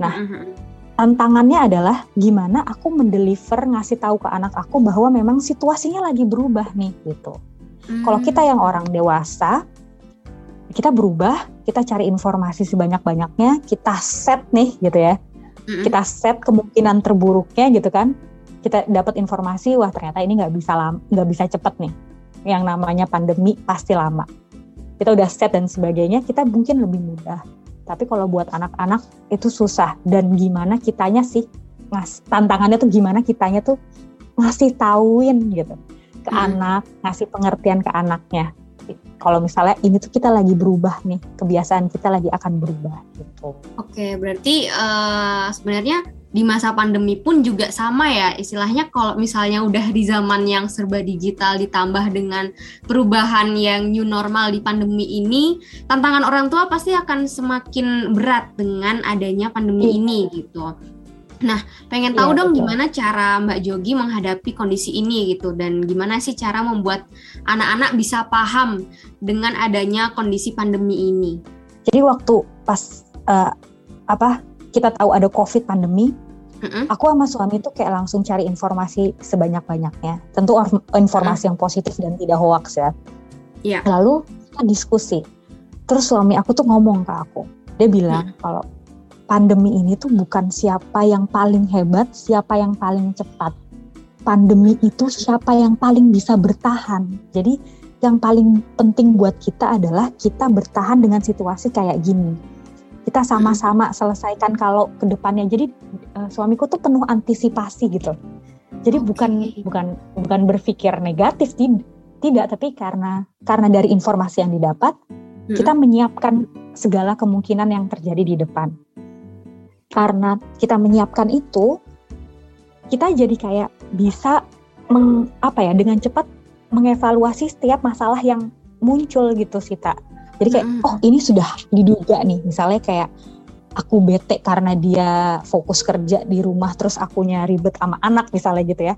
nah, 0.00 0.14
Mm-mm. 0.14 0.54
tantangannya 0.96 1.68
adalah 1.68 2.06
gimana 2.16 2.64
aku 2.64 2.94
mendeliver 2.94 3.66
ngasih 3.68 3.98
tahu 4.00 4.22
ke 4.22 4.28
anak 4.30 4.54
aku 4.56 4.80
bahwa 4.80 5.12
memang 5.12 5.42
situasinya 5.42 6.08
lagi 6.08 6.24
berubah 6.24 6.72
nih 6.78 6.94
gitu 7.06 7.36
Kalau 7.88 8.20
kita 8.20 8.44
yang 8.44 8.60
orang 8.60 8.84
dewasa, 8.92 9.64
kita 10.76 10.92
berubah, 10.92 11.48
kita 11.64 11.80
cari 11.88 12.04
informasi 12.04 12.68
sebanyak-banyaknya, 12.68 13.64
kita 13.64 13.96
set 13.96 14.44
nih 14.52 14.76
gitu 14.84 14.98
ya. 15.00 15.16
Kita 15.68 16.00
set 16.00 16.40
kemungkinan 16.40 17.04
terburuknya 17.04 17.68
gitu 17.76 17.92
kan. 17.92 18.16
Kita 18.64 18.88
dapat 18.88 19.20
informasi, 19.20 19.76
wah 19.76 19.92
ternyata 19.92 20.24
ini 20.24 20.40
nggak 20.40 20.52
bisa 20.56 20.72
nggak 21.12 21.28
bisa 21.28 21.44
cepet 21.46 21.74
nih. 21.78 21.92
Yang 22.48 22.62
namanya 22.64 23.04
pandemi 23.04 23.54
pasti 23.54 23.92
lama. 23.92 24.24
Kita 24.98 25.14
udah 25.14 25.28
set 25.30 25.54
dan 25.54 25.68
sebagainya, 25.70 26.24
kita 26.26 26.42
mungkin 26.42 26.82
lebih 26.82 26.98
mudah. 26.98 27.44
Tapi 27.86 28.04
kalau 28.08 28.26
buat 28.26 28.50
anak-anak 28.50 29.04
itu 29.30 29.46
susah. 29.46 29.94
Dan 30.02 30.34
gimana 30.34 30.80
kitanya 30.80 31.22
sih, 31.22 31.46
ngas, 31.92 32.24
tantangannya 32.26 32.80
tuh 32.80 32.90
gimana 32.90 33.22
kitanya 33.22 33.62
tuh 33.62 33.78
ngasih 34.38 34.74
tauin 34.74 35.38
gitu 35.54 35.74
ke 36.26 36.30
Hmm. 36.30 36.44
anak, 36.50 36.82
ngasih 37.04 37.26
pengertian 37.30 37.80
ke 37.80 37.90
anaknya. 37.94 38.52
Kalau 39.18 39.42
misalnya 39.42 39.74
ini 39.82 39.98
tuh 39.98 40.14
kita 40.14 40.30
lagi 40.30 40.54
berubah 40.54 41.02
nih, 41.02 41.18
kebiasaan 41.36 41.90
kita 41.90 42.08
lagi 42.08 42.30
akan 42.30 42.52
berubah 42.62 42.96
gitu. 43.18 43.54
Oke, 43.76 44.14
berarti 44.14 44.70
eh, 44.70 45.46
sebenarnya 45.50 46.18
di 46.28 46.44
masa 46.44 46.76
pandemi 46.76 47.16
pun 47.16 47.40
juga 47.40 47.72
sama 47.72 48.12
ya 48.12 48.36
istilahnya 48.36 48.92
kalau 48.92 49.16
misalnya 49.16 49.64
udah 49.64 49.88
di 49.88 50.04
zaman 50.04 50.44
yang 50.44 50.68
serba 50.68 51.00
digital 51.00 51.56
ditambah 51.56 52.04
dengan 52.12 52.52
perubahan 52.84 53.56
yang 53.56 53.88
new 53.88 54.04
normal 54.04 54.52
di 54.52 54.60
pandemi 54.60 55.08
ini 55.08 55.56
tantangan 55.88 56.28
orang 56.28 56.52
tua 56.52 56.68
pasti 56.68 56.92
akan 56.92 57.24
semakin 57.24 58.12
berat 58.12 58.52
dengan 58.60 59.00
adanya 59.08 59.48
pandemi 59.48 59.88
Iya. 59.88 59.96
ini 59.96 60.18
gitu. 60.36 60.76
Nah, 61.38 61.62
pengen 61.86 62.18
tahu 62.18 62.34
dong 62.34 62.50
betul. 62.50 62.66
gimana 62.66 62.90
cara 62.90 63.38
Mbak 63.38 63.58
Jogi 63.62 63.92
menghadapi 63.94 64.50
kondisi 64.58 64.98
ini 64.98 65.30
gitu 65.34 65.54
dan 65.54 65.86
gimana 65.86 66.18
sih 66.18 66.34
cara 66.34 66.66
membuat 66.66 67.06
anak-anak 67.46 67.94
bisa 67.94 68.26
paham 68.26 68.82
dengan 69.22 69.54
adanya 69.54 70.10
kondisi 70.18 70.50
pandemi 70.50 71.14
ini. 71.14 71.38
Jadi 71.86 72.02
waktu 72.02 72.42
pas 72.66 73.06
eh, 73.30 73.52
apa 74.10 74.42
kita 74.74 74.90
tahu 74.98 75.14
ada 75.14 75.30
COVID 75.30 75.62
pandemi, 75.64 76.10
Mm-mm. 76.58 76.90
aku 76.90 77.06
sama 77.06 77.26
suami 77.30 77.62
tuh 77.62 77.70
kayak 77.70 77.94
langsung 78.02 78.26
cari 78.26 78.42
informasi 78.42 79.14
sebanyak-banyaknya. 79.22 80.18
Tentu 80.34 80.58
or- 80.58 80.82
informasi 80.98 81.46
yang 81.46 81.54
positif 81.54 81.94
dan 82.02 82.18
tidak 82.18 82.38
hoax 82.42 82.82
ya. 82.82 82.90
Iya. 83.62 83.86
Lalu 83.86 84.26
kita 84.50 84.62
diskusi. 84.66 85.22
Terus 85.88 86.04
suami 86.04 86.34
aku 86.34 86.52
tuh 86.52 86.66
ngomong 86.66 87.06
ke 87.06 87.14
aku. 87.14 87.42
Dia 87.78 87.86
bilang 87.86 88.34
kalau 88.42 88.60
pandemi 89.28 89.76
ini 89.76 89.94
tuh 89.94 90.08
bukan 90.08 90.48
siapa 90.48 91.04
yang 91.04 91.28
paling 91.28 91.68
hebat, 91.68 92.08
siapa 92.16 92.56
yang 92.56 92.72
paling 92.74 93.12
cepat. 93.12 93.52
Pandemi 94.24 94.74
itu 94.80 95.06
siapa 95.12 95.52
yang 95.52 95.76
paling 95.76 96.08
bisa 96.10 96.34
bertahan. 96.34 97.06
Jadi 97.36 97.60
yang 98.00 98.16
paling 98.16 98.64
penting 98.80 99.14
buat 99.14 99.36
kita 99.38 99.76
adalah 99.76 100.08
kita 100.16 100.48
bertahan 100.48 101.04
dengan 101.04 101.20
situasi 101.20 101.68
kayak 101.70 102.00
gini. 102.02 102.34
Kita 103.04 103.24
sama-sama 103.24 103.92
selesaikan 103.92 104.56
kalau 104.56 104.88
ke 104.96 105.04
depannya. 105.04 105.44
Jadi 105.44 105.68
eh, 106.16 106.28
suamiku 106.32 106.64
tuh 106.64 106.80
penuh 106.80 107.04
antisipasi 107.04 107.92
gitu. 107.92 108.16
Jadi 108.84 108.96
Oke. 109.00 109.06
bukan 109.12 109.30
bukan 109.64 109.86
bukan 110.24 110.40
berpikir 110.48 110.92
negatif 111.04 111.52
tid- 111.56 111.84
tidak, 112.18 112.50
tapi 112.52 112.74
karena 112.74 113.28
karena 113.46 113.68
dari 113.70 113.94
informasi 113.94 114.42
yang 114.42 114.52
didapat 114.56 114.92
kita 115.48 115.72
menyiapkan 115.72 116.44
segala 116.76 117.16
kemungkinan 117.16 117.72
yang 117.72 117.88
terjadi 117.88 118.22
di 118.22 118.34
depan. 118.36 118.68
Karena 119.88 120.36
kita 120.60 120.76
menyiapkan 120.76 121.32
itu, 121.32 121.80
kita 122.92 123.12
jadi 123.12 123.36
kayak 123.36 123.70
bisa 123.96 124.44
meng, 124.92 125.28
apa 125.40 125.64
ya 125.64 125.72
dengan 125.72 125.96
cepat 126.00 126.24
mengevaluasi 126.72 127.48
setiap 127.48 127.80
masalah 127.80 128.20
yang 128.20 128.52
muncul 128.84 129.32
gitu 129.32 129.60
Sita. 129.60 129.96
Jadi 130.38 130.48
kayak 130.54 130.66
oh 130.86 130.94
ini 131.02 131.18
sudah 131.18 131.48
diduga 131.72 132.22
nih, 132.22 132.38
misalnya 132.44 132.78
kayak 132.78 133.08
aku 133.74 133.98
bete 134.04 134.38
karena 134.44 134.76
dia 134.76 135.40
fokus 135.44 135.82
kerja 135.82 136.22
di 136.24 136.44
rumah 136.44 136.74
terus 136.78 136.98
akunya 136.98 137.46
ribet 137.46 137.74
sama 137.78 137.98
anak 138.02 138.30
misalnya 138.34 138.64
gitu 138.66 138.82
ya 138.90 138.96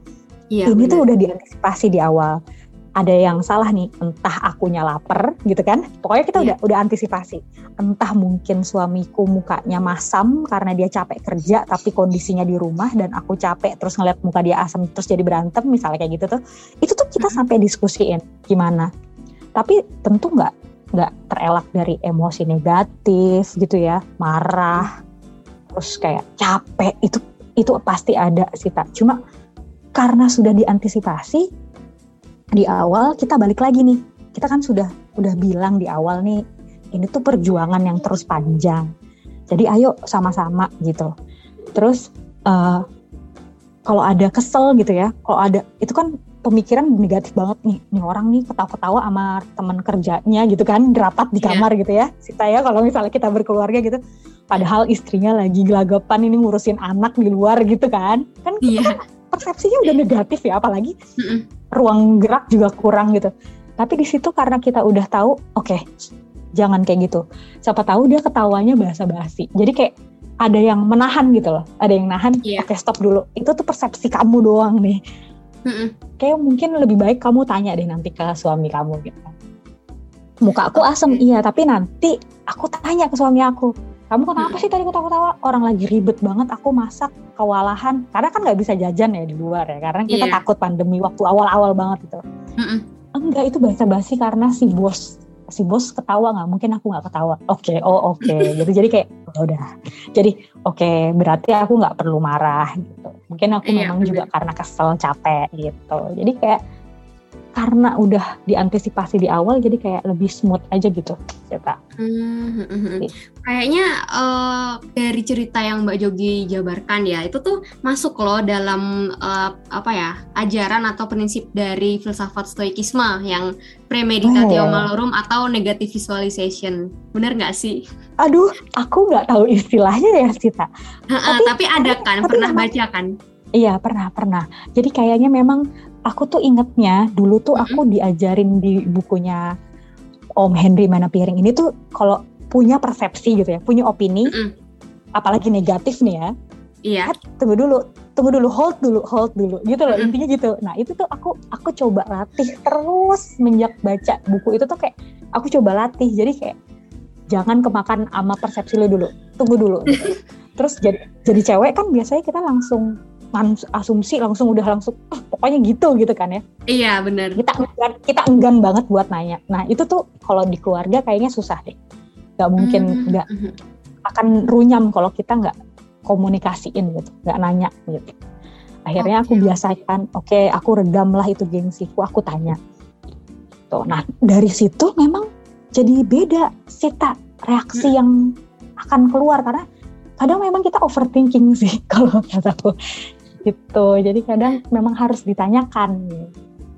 Iya, 0.50 0.74
ini 0.74 0.84
benar. 0.84 0.90
tuh 0.90 0.98
udah 1.06 1.16
diantisipasi 1.16 1.86
di 1.94 2.02
awal. 2.02 2.42
Ada 2.90 3.14
yang 3.14 3.38
salah 3.46 3.70
nih, 3.70 3.86
entah 4.02 4.36
akunya 4.42 4.82
lapar 4.82 5.38
gitu 5.46 5.62
kan. 5.62 5.86
Pokoknya 6.02 6.24
kita 6.26 6.38
Iya. 6.42 6.44
udah 6.44 6.56
udah 6.66 6.78
antisipasi. 6.82 7.38
Entah 7.78 8.12
mungkin 8.18 8.66
suamiku 8.66 9.30
mukanya 9.30 9.78
masam 9.78 10.42
karena 10.42 10.74
dia 10.74 10.90
capek 10.90 11.22
kerja 11.22 11.62
tapi 11.70 11.94
kondisinya 11.94 12.42
di 12.42 12.58
rumah 12.58 12.90
dan 12.98 13.14
aku 13.14 13.38
capek 13.38 13.78
terus 13.78 13.94
ngeliat 13.94 14.18
muka 14.26 14.42
dia 14.42 14.58
asam 14.66 14.90
terus 14.90 15.06
jadi 15.06 15.22
berantem 15.22 15.62
misalnya 15.70 16.02
kayak 16.02 16.18
gitu 16.18 16.26
tuh. 16.34 16.40
Itu 16.82 16.92
tuh 16.98 17.06
kita 17.14 17.30
sampai 17.30 17.62
diskusiin 17.62 18.18
gimana. 18.42 18.90
Tapi 19.54 19.86
tentu 20.02 20.30
nggak 20.34 20.54
nggak 20.90 21.12
terelak 21.30 21.66
dari 21.70 21.94
emosi 22.02 22.42
negatif 22.50 23.54
gitu 23.54 23.78
ya, 23.78 24.02
marah, 24.18 24.98
terus 25.70 25.94
kayak 26.02 26.26
capek 26.34 26.98
itu 26.98 27.22
itu 27.54 27.70
pasti 27.86 28.18
ada 28.18 28.50
sih 28.58 28.74
tak. 28.74 28.90
Cuma 28.90 29.22
karena 29.94 30.26
sudah 30.26 30.54
diantisipasi, 30.54 31.50
di 32.50 32.66
awal 32.66 33.14
kita 33.14 33.38
balik 33.38 33.62
lagi 33.62 33.82
nih. 33.82 33.98
Kita 34.30 34.46
kan 34.46 34.62
sudah 34.62 34.86
udah 35.18 35.34
bilang 35.38 35.82
di 35.82 35.90
awal 35.90 36.22
nih, 36.22 36.42
ini 36.94 37.06
tuh 37.10 37.22
perjuangan 37.22 37.82
yang 37.82 37.98
terus 37.98 38.22
panjang. 38.22 38.90
Jadi 39.50 39.66
ayo 39.66 39.98
sama-sama 40.06 40.70
gitu. 40.82 41.10
Terus 41.74 42.14
uh, 42.46 42.86
kalau 43.82 44.02
ada 44.06 44.30
kesel 44.30 44.78
gitu 44.78 44.94
ya, 44.94 45.10
kalau 45.26 45.38
ada 45.42 45.66
itu 45.82 45.90
kan 45.90 46.14
pemikiran 46.40 46.86
negatif 46.86 47.34
banget 47.34 47.58
nih, 47.66 47.78
nih 47.90 48.02
orang 48.02 48.30
nih 48.30 48.46
ketawa-ketawa 48.46 49.02
sama 49.02 49.24
teman 49.58 49.78
kerjanya 49.82 50.42
gitu 50.46 50.62
kan, 50.62 50.94
rapat 50.94 51.28
di 51.34 51.42
iya. 51.42 51.46
kamar 51.50 51.70
yeah. 51.74 51.80
gitu 51.82 51.92
ya. 51.92 52.06
Sita 52.22 52.46
ya 52.46 52.60
kalau 52.62 52.80
misalnya 52.86 53.10
kita 53.10 53.28
berkeluarga 53.28 53.78
gitu, 53.82 53.98
padahal 54.46 54.86
istrinya 54.86 55.36
lagi 55.36 55.66
gelagapan 55.66 56.30
ini 56.30 56.38
ngurusin 56.40 56.78
anak 56.78 57.18
di 57.18 57.28
luar 57.28 57.60
gitu 57.66 57.90
kan, 57.90 58.24
kan 58.46 58.54
kita 58.62 58.94
yeah. 58.94 59.19
Persepsinya 59.30 59.78
udah 59.86 59.94
negatif 59.94 60.42
ya, 60.44 60.58
apalagi 60.58 60.98
mm 60.98 61.22
-mm. 61.22 61.38
ruang 61.72 62.18
gerak 62.18 62.50
juga 62.50 62.68
kurang 62.74 63.14
gitu. 63.14 63.30
Tapi 63.78 63.94
di 63.96 64.04
situ 64.04 64.34
karena 64.34 64.60
kita 64.60 64.84
udah 64.84 65.06
tahu, 65.08 65.38
oke, 65.56 65.64
okay, 65.64 65.80
jangan 66.52 66.84
kayak 66.84 67.08
gitu. 67.08 67.24
Siapa 67.64 67.86
tahu 67.86 68.10
dia 68.10 68.20
ketawanya 68.20 68.76
basa-basi. 68.76 69.48
Jadi 69.56 69.72
kayak 69.72 69.94
ada 70.40 70.60
yang 70.60 70.84
menahan 70.84 71.32
gitu 71.32 71.54
loh, 71.54 71.64
ada 71.80 71.92
yang 71.94 72.10
nahan. 72.10 72.36
Yeah. 72.44 72.60
Oke 72.60 72.74
okay, 72.74 72.76
stop 72.76 73.00
dulu. 73.00 73.24
Itu 73.32 73.56
tuh 73.56 73.64
persepsi 73.64 74.12
kamu 74.12 74.44
doang 74.44 74.82
nih 74.82 75.00
Mm-mm. 75.64 75.92
Kayak 76.16 76.38
mungkin 76.40 76.76
lebih 76.80 76.96
baik 76.96 77.18
kamu 77.20 77.44
tanya 77.44 77.76
deh 77.76 77.84
nanti 77.84 78.08
ke 78.12 78.24
suami 78.32 78.72
kamu 78.72 78.96
gitu. 79.04 79.20
Muka 80.40 80.72
aku 80.72 80.80
asem 80.80 81.20
iya, 81.20 81.44
tapi 81.44 81.68
nanti 81.68 82.16
aku 82.48 82.64
tanya 82.72 83.12
ke 83.12 83.16
suami 83.16 83.44
aku. 83.44 83.76
Kamu 84.10 84.26
kenapa 84.26 84.58
sih 84.58 84.66
tadi 84.66 84.82
ketawa-ketawa? 84.82 85.38
Orang 85.46 85.62
lagi 85.62 85.86
ribet 85.86 86.18
banget, 86.18 86.50
aku 86.50 86.74
masak 86.74 87.14
kewalahan. 87.38 88.02
Karena 88.10 88.28
kan 88.34 88.42
nggak 88.42 88.58
bisa 88.58 88.74
jajan 88.74 89.14
ya 89.14 89.22
di 89.22 89.38
luar 89.38 89.70
ya, 89.70 89.78
karena 89.78 90.02
kita 90.02 90.26
yeah. 90.26 90.34
takut 90.34 90.58
pandemi 90.58 90.98
waktu 90.98 91.22
awal-awal 91.22 91.70
banget 91.78 92.10
itu. 92.10 92.20
Mm-mm. 92.58 92.78
Enggak, 93.14 93.54
itu 93.54 93.62
basa-basi 93.62 94.18
karena 94.18 94.50
si 94.50 94.66
bos 94.66 95.22
si 95.50 95.66
bos 95.66 95.90
ketawa 95.90 96.30
nggak 96.30 96.48
mungkin 96.48 96.70
aku 96.78 96.94
nggak 96.94 97.10
ketawa 97.10 97.34
oke 97.50 97.58
okay, 97.58 97.82
oh 97.82 98.14
oke 98.14 98.22
okay. 98.22 98.54
gitu 98.62 98.70
jadi 98.70 98.86
kayak 98.86 99.06
oh, 99.34 99.42
udah 99.50 99.62
jadi 100.14 100.30
oke 100.62 100.78
okay, 100.78 101.10
berarti 101.10 101.50
aku 101.58 101.74
nggak 101.74 101.98
perlu 101.98 102.22
marah 102.22 102.70
gitu 102.78 103.10
mungkin 103.26 103.58
aku 103.58 103.68
iya, 103.74 103.78
memang 103.82 103.98
bener. 103.98 104.08
juga 104.14 104.22
karena 104.30 104.52
kesel 104.54 104.94
capek 104.94 105.50
gitu 105.58 106.00
jadi 106.14 106.32
kayak 106.38 106.60
karena 107.50 107.98
udah 107.98 108.38
diantisipasi 108.46 109.22
di 109.22 109.28
awal 109.28 109.58
jadi 109.58 109.76
kayak 109.76 110.02
lebih 110.06 110.30
smooth 110.30 110.62
aja 110.70 110.86
gitu 110.86 111.18
cerita. 111.50 111.74
Hmm, 111.98 112.54
hmm, 112.54 112.66
hmm, 112.70 112.80
hmm. 112.86 113.00
Kayaknya 113.42 113.86
uh, 114.06 114.72
dari 114.94 115.22
cerita 115.26 115.58
yang 115.58 115.82
Mbak 115.82 115.98
Jogi 115.98 116.46
jabarkan 116.46 117.02
ya 117.02 117.26
itu 117.26 117.42
tuh 117.42 117.66
masuk 117.82 118.14
loh 118.22 118.38
dalam 118.38 119.10
uh, 119.18 119.58
apa 119.74 119.90
ya 119.90 120.10
ajaran 120.38 120.86
atau 120.86 121.10
prinsip 121.10 121.50
dari 121.50 121.98
filsafat 121.98 122.46
stoikisme 122.46 123.26
yang 123.26 123.58
premeditatio 123.90 124.62
oh. 124.62 124.70
malorum 124.70 125.10
atau 125.10 125.50
negative 125.50 125.90
visualization. 125.90 126.94
Bener 127.10 127.34
nggak 127.34 127.52
sih? 127.52 127.90
Aduh, 128.22 128.54
aku 128.78 129.10
nggak 129.10 129.26
tahu 129.26 129.50
istilahnya 129.50 130.28
ya 130.28 130.30
Sita. 130.30 130.70
tapi, 131.10 131.42
tapi 131.42 131.64
ada 131.66 131.98
kan, 132.06 132.22
tapi 132.22 132.30
pernah 132.30 132.50
baca 132.54 132.84
kan? 132.94 133.06
Iya 133.50 133.82
pernah 133.82 134.06
pernah. 134.14 134.44
Jadi 134.78 134.94
kayaknya 134.94 135.26
memang 135.26 135.66
aku 136.04 136.26
tuh 136.28 136.40
ingetnya 136.40 137.08
dulu 137.12 137.40
tuh 137.42 137.56
aku 137.56 137.84
diajarin 137.88 138.60
di 138.60 138.84
bukunya 138.84 139.56
Om 140.38 140.54
Henry 140.54 140.86
Manapiring 140.86 141.42
ini 141.42 141.50
tuh 141.50 141.74
kalau 141.90 142.22
punya 142.50 142.82
persepsi 142.82 143.38
gitu 143.38 143.50
ya, 143.56 143.60
punya 143.62 143.86
opini, 143.86 144.26
mm 144.26 144.34
-hmm. 144.34 144.48
apalagi 145.14 145.48
negatif 145.48 146.02
nih 146.02 146.18
ya. 146.18 146.28
Iya. 146.80 147.04
Yeah. 147.12 147.38
Tunggu 147.38 147.54
dulu, 147.54 147.86
tunggu 148.18 148.30
dulu, 148.34 148.48
hold 148.50 148.76
dulu, 148.82 149.00
hold 149.06 149.32
dulu, 149.38 149.62
gitu 149.66 149.86
loh 149.86 149.94
mm 149.94 150.02
-hmm. 150.02 150.06
intinya 150.10 150.26
gitu. 150.26 150.50
Nah 150.62 150.74
itu 150.74 150.94
tuh 150.98 151.06
aku 151.10 151.38
aku 151.54 151.70
coba 151.74 152.02
latih 152.10 152.58
terus 152.66 153.38
menjak 153.38 153.74
baca 153.86 154.18
buku 154.26 154.58
itu 154.58 154.64
tuh 154.66 154.78
kayak 154.78 154.98
aku 155.34 155.46
coba 155.50 155.86
latih, 155.86 156.10
jadi 156.10 156.32
kayak 156.34 156.56
jangan 157.30 157.62
kemakan 157.62 158.10
ama 158.10 158.34
persepsi 158.34 158.74
lo 158.78 158.90
dulu, 158.90 159.08
tunggu 159.38 159.54
dulu. 159.54 159.78
Gitu. 159.86 160.18
terus 160.58 160.76
jadi 160.82 161.08
jadi 161.24 161.40
cewek 161.54 161.72
kan 161.72 161.88
biasanya 161.88 162.20
kita 162.26 162.36
langsung 162.42 162.98
asumsi 163.70 164.18
langsung 164.18 164.50
udah 164.50 164.66
langsung 164.76 164.94
oh, 165.14 165.20
pokoknya 165.30 165.58
gitu 165.62 165.94
gitu 165.96 166.12
kan 166.12 166.34
ya. 166.34 166.42
Iya 166.66 166.92
benar 167.02 167.34
kita 167.34 167.52
enggan 167.56 167.92
kita 168.02 168.22
enggan 168.26 168.56
banget 168.58 168.84
buat 168.90 169.06
nanya. 169.08 169.38
Nah 169.46 169.64
itu 169.70 169.86
tuh 169.86 170.10
kalau 170.22 170.42
di 170.46 170.58
keluarga 170.58 171.02
kayaknya 171.02 171.30
susah 171.30 171.58
deh. 171.62 171.76
Nggak 172.36 172.50
mungkin 172.50 172.82
hmm, 172.86 173.06
nggak 173.14 173.26
mm 173.30 173.38
-hmm. 173.38 173.52
akan 174.10 174.26
runyam 174.50 174.90
kalau 174.90 175.10
kita 175.14 175.38
nggak 175.38 175.56
komunikasiin 176.02 176.84
gitu 176.98 177.10
nggak 177.22 177.38
nanya 177.38 177.68
gitu. 177.86 178.12
Akhirnya 178.82 179.22
okay. 179.22 179.26
aku 179.28 179.32
biasakan 179.38 180.00
oke. 180.16 180.26
Okay, 180.26 180.44
aku 180.50 180.70
redam 180.82 181.14
lah 181.14 181.26
itu 181.28 181.46
gengsiku 181.46 182.02
aku 182.02 182.24
tanya. 182.24 182.58
Tuh 183.70 183.86
nah 183.86 184.02
dari 184.18 184.50
situ 184.50 184.90
memang 184.98 185.30
jadi 185.70 186.02
beda 186.02 186.50
sita 186.66 187.14
reaksi 187.46 187.86
hmm. 187.86 187.96
yang 187.96 188.08
akan 188.88 189.12
keluar. 189.12 189.44
Karena 189.46 189.62
kadang 190.20 190.44
memang 190.44 190.60
kita 190.60 190.76
overthinking 190.84 191.56
sih 191.56 191.80
kalau 191.92 192.20
kataku 192.20 192.76
gitu. 193.44 193.86
Jadi 194.00 194.20
kadang 194.24 194.64
memang 194.68 194.94
harus 194.96 195.24
ditanyakan. 195.24 196.08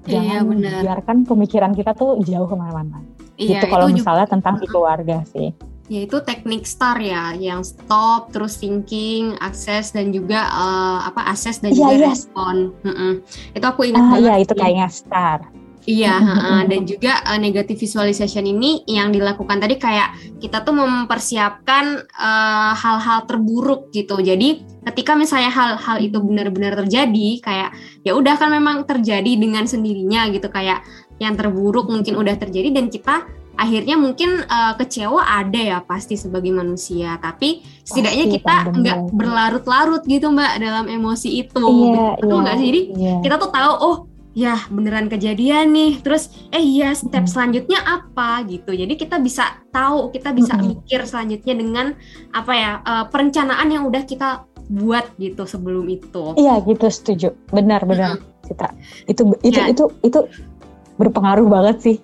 Iya, 0.03 0.19
jangan 0.19 0.35
iya, 0.35 0.39
bener. 0.43 0.81
biarkan 0.83 1.17
pemikiran 1.27 1.73
kita 1.79 1.95
tuh 1.95 2.19
jauh 2.27 2.47
ke 2.51 2.57
mana-mana. 2.59 2.99
Iya, 3.39 3.59
gitu 3.59 3.67
kalau 3.71 3.87
misalnya 3.91 4.27
juga, 4.27 4.35
tentang 4.35 4.55
di 4.59 4.67
keluarga 4.67 5.19
sih. 5.31 5.55
Yaitu 5.91 6.23
teknik 6.23 6.65
STAR 6.65 6.99
ya 7.03 7.35
yang 7.37 7.63
stop 7.67 8.31
terus 8.31 8.59
thinking 8.59 9.35
akses 9.43 9.93
dan 9.93 10.15
juga 10.15 10.47
uh, 10.51 11.07
apa 11.07 11.27
akses 11.31 11.63
dan 11.63 11.75
iya, 11.75 11.79
juga 11.79 11.95
yes. 11.99 12.07
respon. 12.27 12.57
Mm 12.83 12.95
-mm. 12.95 13.13
itu 13.55 13.67
aku 13.67 13.81
ingat 13.87 14.03
ah, 14.03 14.09
banget 14.15 14.23
iya 14.23 14.35
itu 14.43 14.55
kayaknya 14.55 14.89
STAR. 14.91 15.41
Iya, 15.83 16.15
uh, 16.47 16.63
dan 16.71 16.87
juga 16.87 17.19
uh, 17.27 17.39
negative 17.39 17.79
visualization 17.79 18.47
ini 18.47 18.87
yang 18.87 19.11
dilakukan 19.11 19.59
tadi 19.59 19.79
kayak 19.79 20.39
kita 20.39 20.63
tuh 20.63 20.75
mempersiapkan 20.75 22.07
hal 22.15 22.75
hal-hal 22.79 23.27
terburuk 23.27 23.91
gitu. 23.91 24.23
Jadi 24.23 24.72
ketika 24.91 25.15
misalnya 25.15 25.51
hal-hal 25.53 25.97
itu 26.03 26.19
benar-benar 26.19 26.75
terjadi, 26.85 27.29
kayak 27.43 27.71
ya 28.03 28.13
udah 28.19 28.35
kan 28.35 28.51
memang 28.51 28.83
terjadi 28.89 29.39
dengan 29.39 29.67
sendirinya 29.67 30.27
gitu. 30.35 30.51
Kayak 30.51 30.83
yang 31.23 31.39
terburuk 31.39 31.87
mungkin 31.87 32.19
udah 32.19 32.35
terjadi 32.35 32.75
dan 32.75 32.91
kita 32.91 33.23
akhirnya 33.53 34.01
mungkin 34.01 34.43
uh, 34.49 34.75
kecewa 34.81 35.23
ada 35.23 35.61
ya 35.61 35.79
pasti 35.85 36.17
sebagai 36.17 36.49
manusia 36.49 37.21
tapi 37.21 37.61
setidaknya 37.85 38.25
pasti, 38.27 38.37
kita 38.41 38.55
nggak 38.73 38.99
berlarut-larut 39.13 40.03
gitu 40.09 40.33
mbak 40.33 40.57
dalam 40.57 40.89
emosi 40.89 41.47
itu 41.47 41.61
iya, 41.93 42.17
betul 42.17 42.39
nggak 42.41 42.57
iya, 42.57 42.61
sih 42.61 42.67
jadi 42.73 42.81
iya. 42.97 43.15
kita 43.21 43.35
tuh 43.37 43.51
tahu 43.53 43.73
oh 43.77 43.97
ya 44.33 44.57
beneran 44.73 45.13
kejadian 45.13 45.77
nih 45.77 46.01
terus 46.01 46.33
eh 46.49 46.65
iya 46.65 46.97
step 46.97 47.29
selanjutnya 47.29 47.85
apa 47.85 48.41
gitu 48.49 48.73
jadi 48.73 48.97
kita 48.97 49.21
bisa 49.21 49.61
tahu 49.69 50.09
kita 50.09 50.33
bisa 50.33 50.57
mm-hmm. 50.57 50.69
mikir 50.73 51.01
selanjutnya 51.05 51.55
dengan 51.55 51.87
apa 52.33 52.53
ya 52.57 52.73
uh, 52.81 53.05
perencanaan 53.13 53.69
yang 53.69 53.85
udah 53.85 54.09
kita 54.09 54.49
buat 54.69 55.07
gitu 55.19 55.43
sebelum 55.47 55.87
itu 55.89 56.37
iya 56.39 56.61
gitu 56.63 56.87
setuju 56.89 57.29
benar 57.51 57.83
benar 57.87 58.19
mm-hmm. 58.19 58.31
Citra 58.43 58.71
itu 59.07 59.23
itu 59.47 59.61
ya. 59.61 59.71
itu 59.71 59.85
itu 60.03 60.19
berpengaruh 60.99 61.47
banget 61.47 61.77
sih 61.83 61.97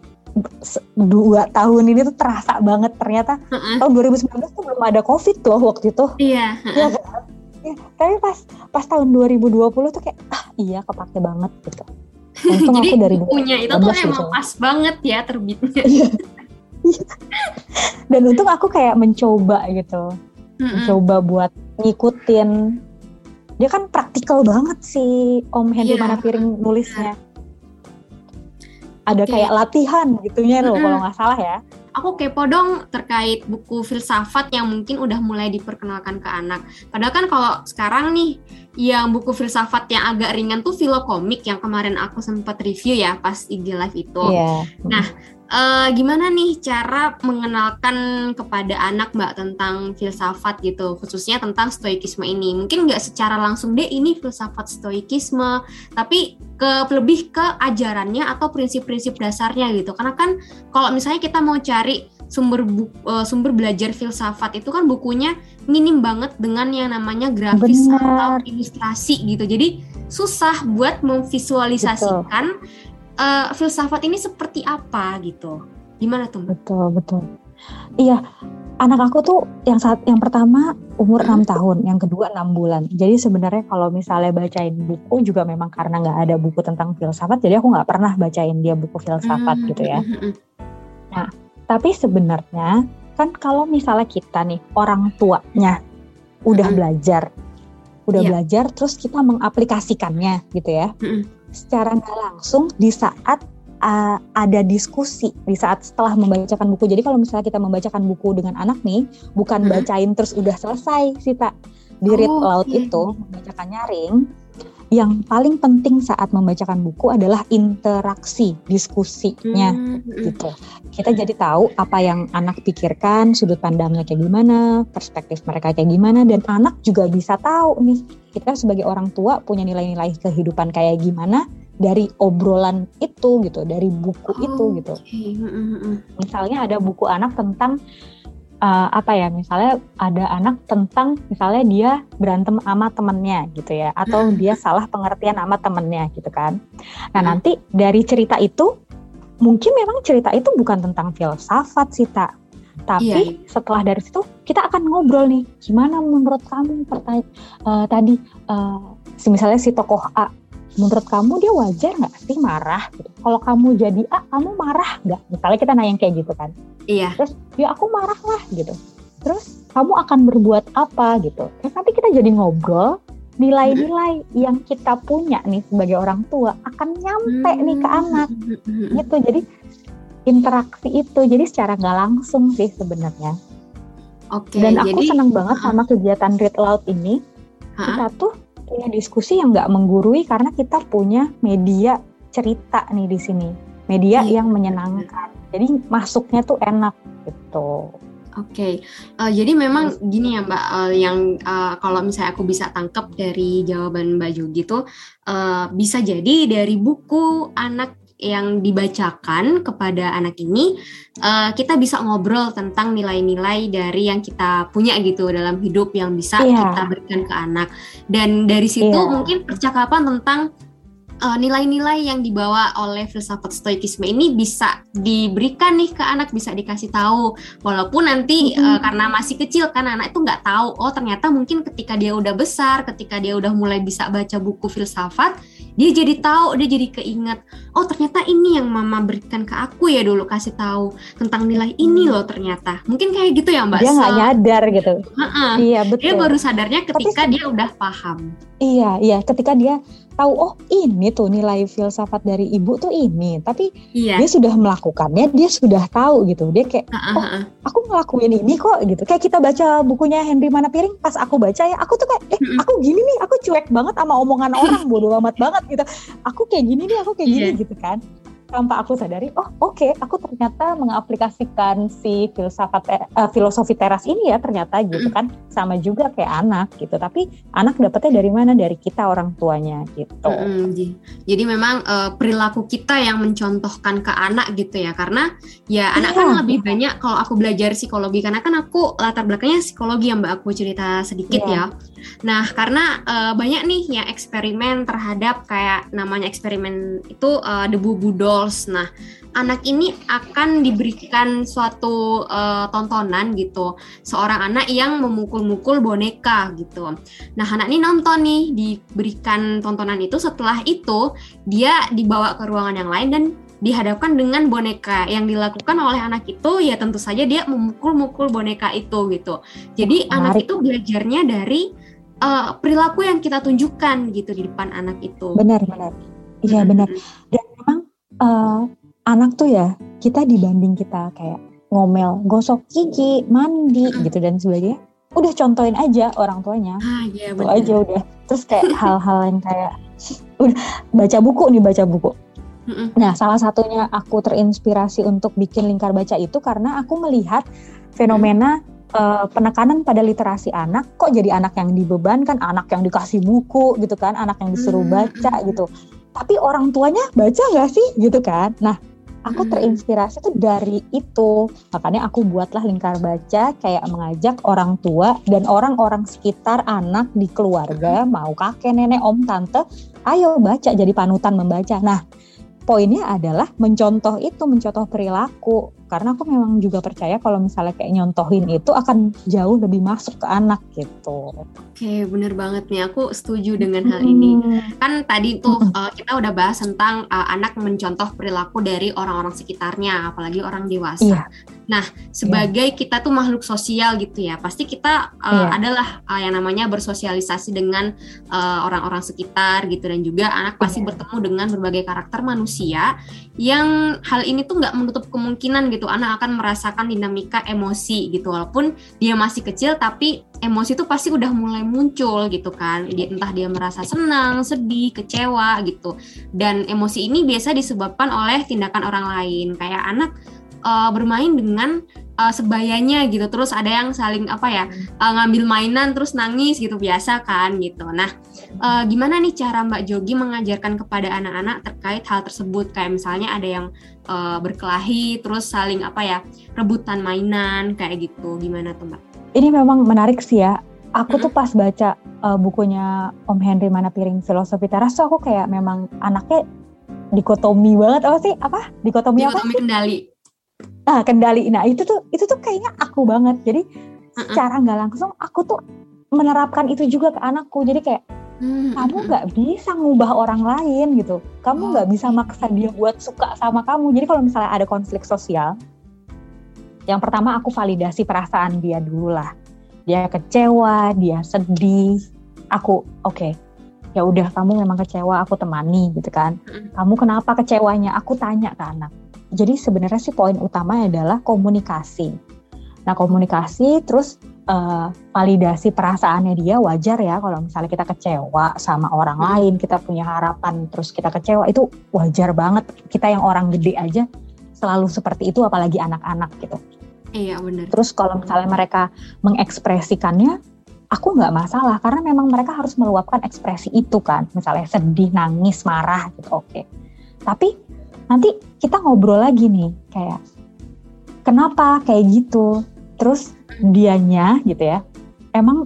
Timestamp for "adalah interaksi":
117.12-118.56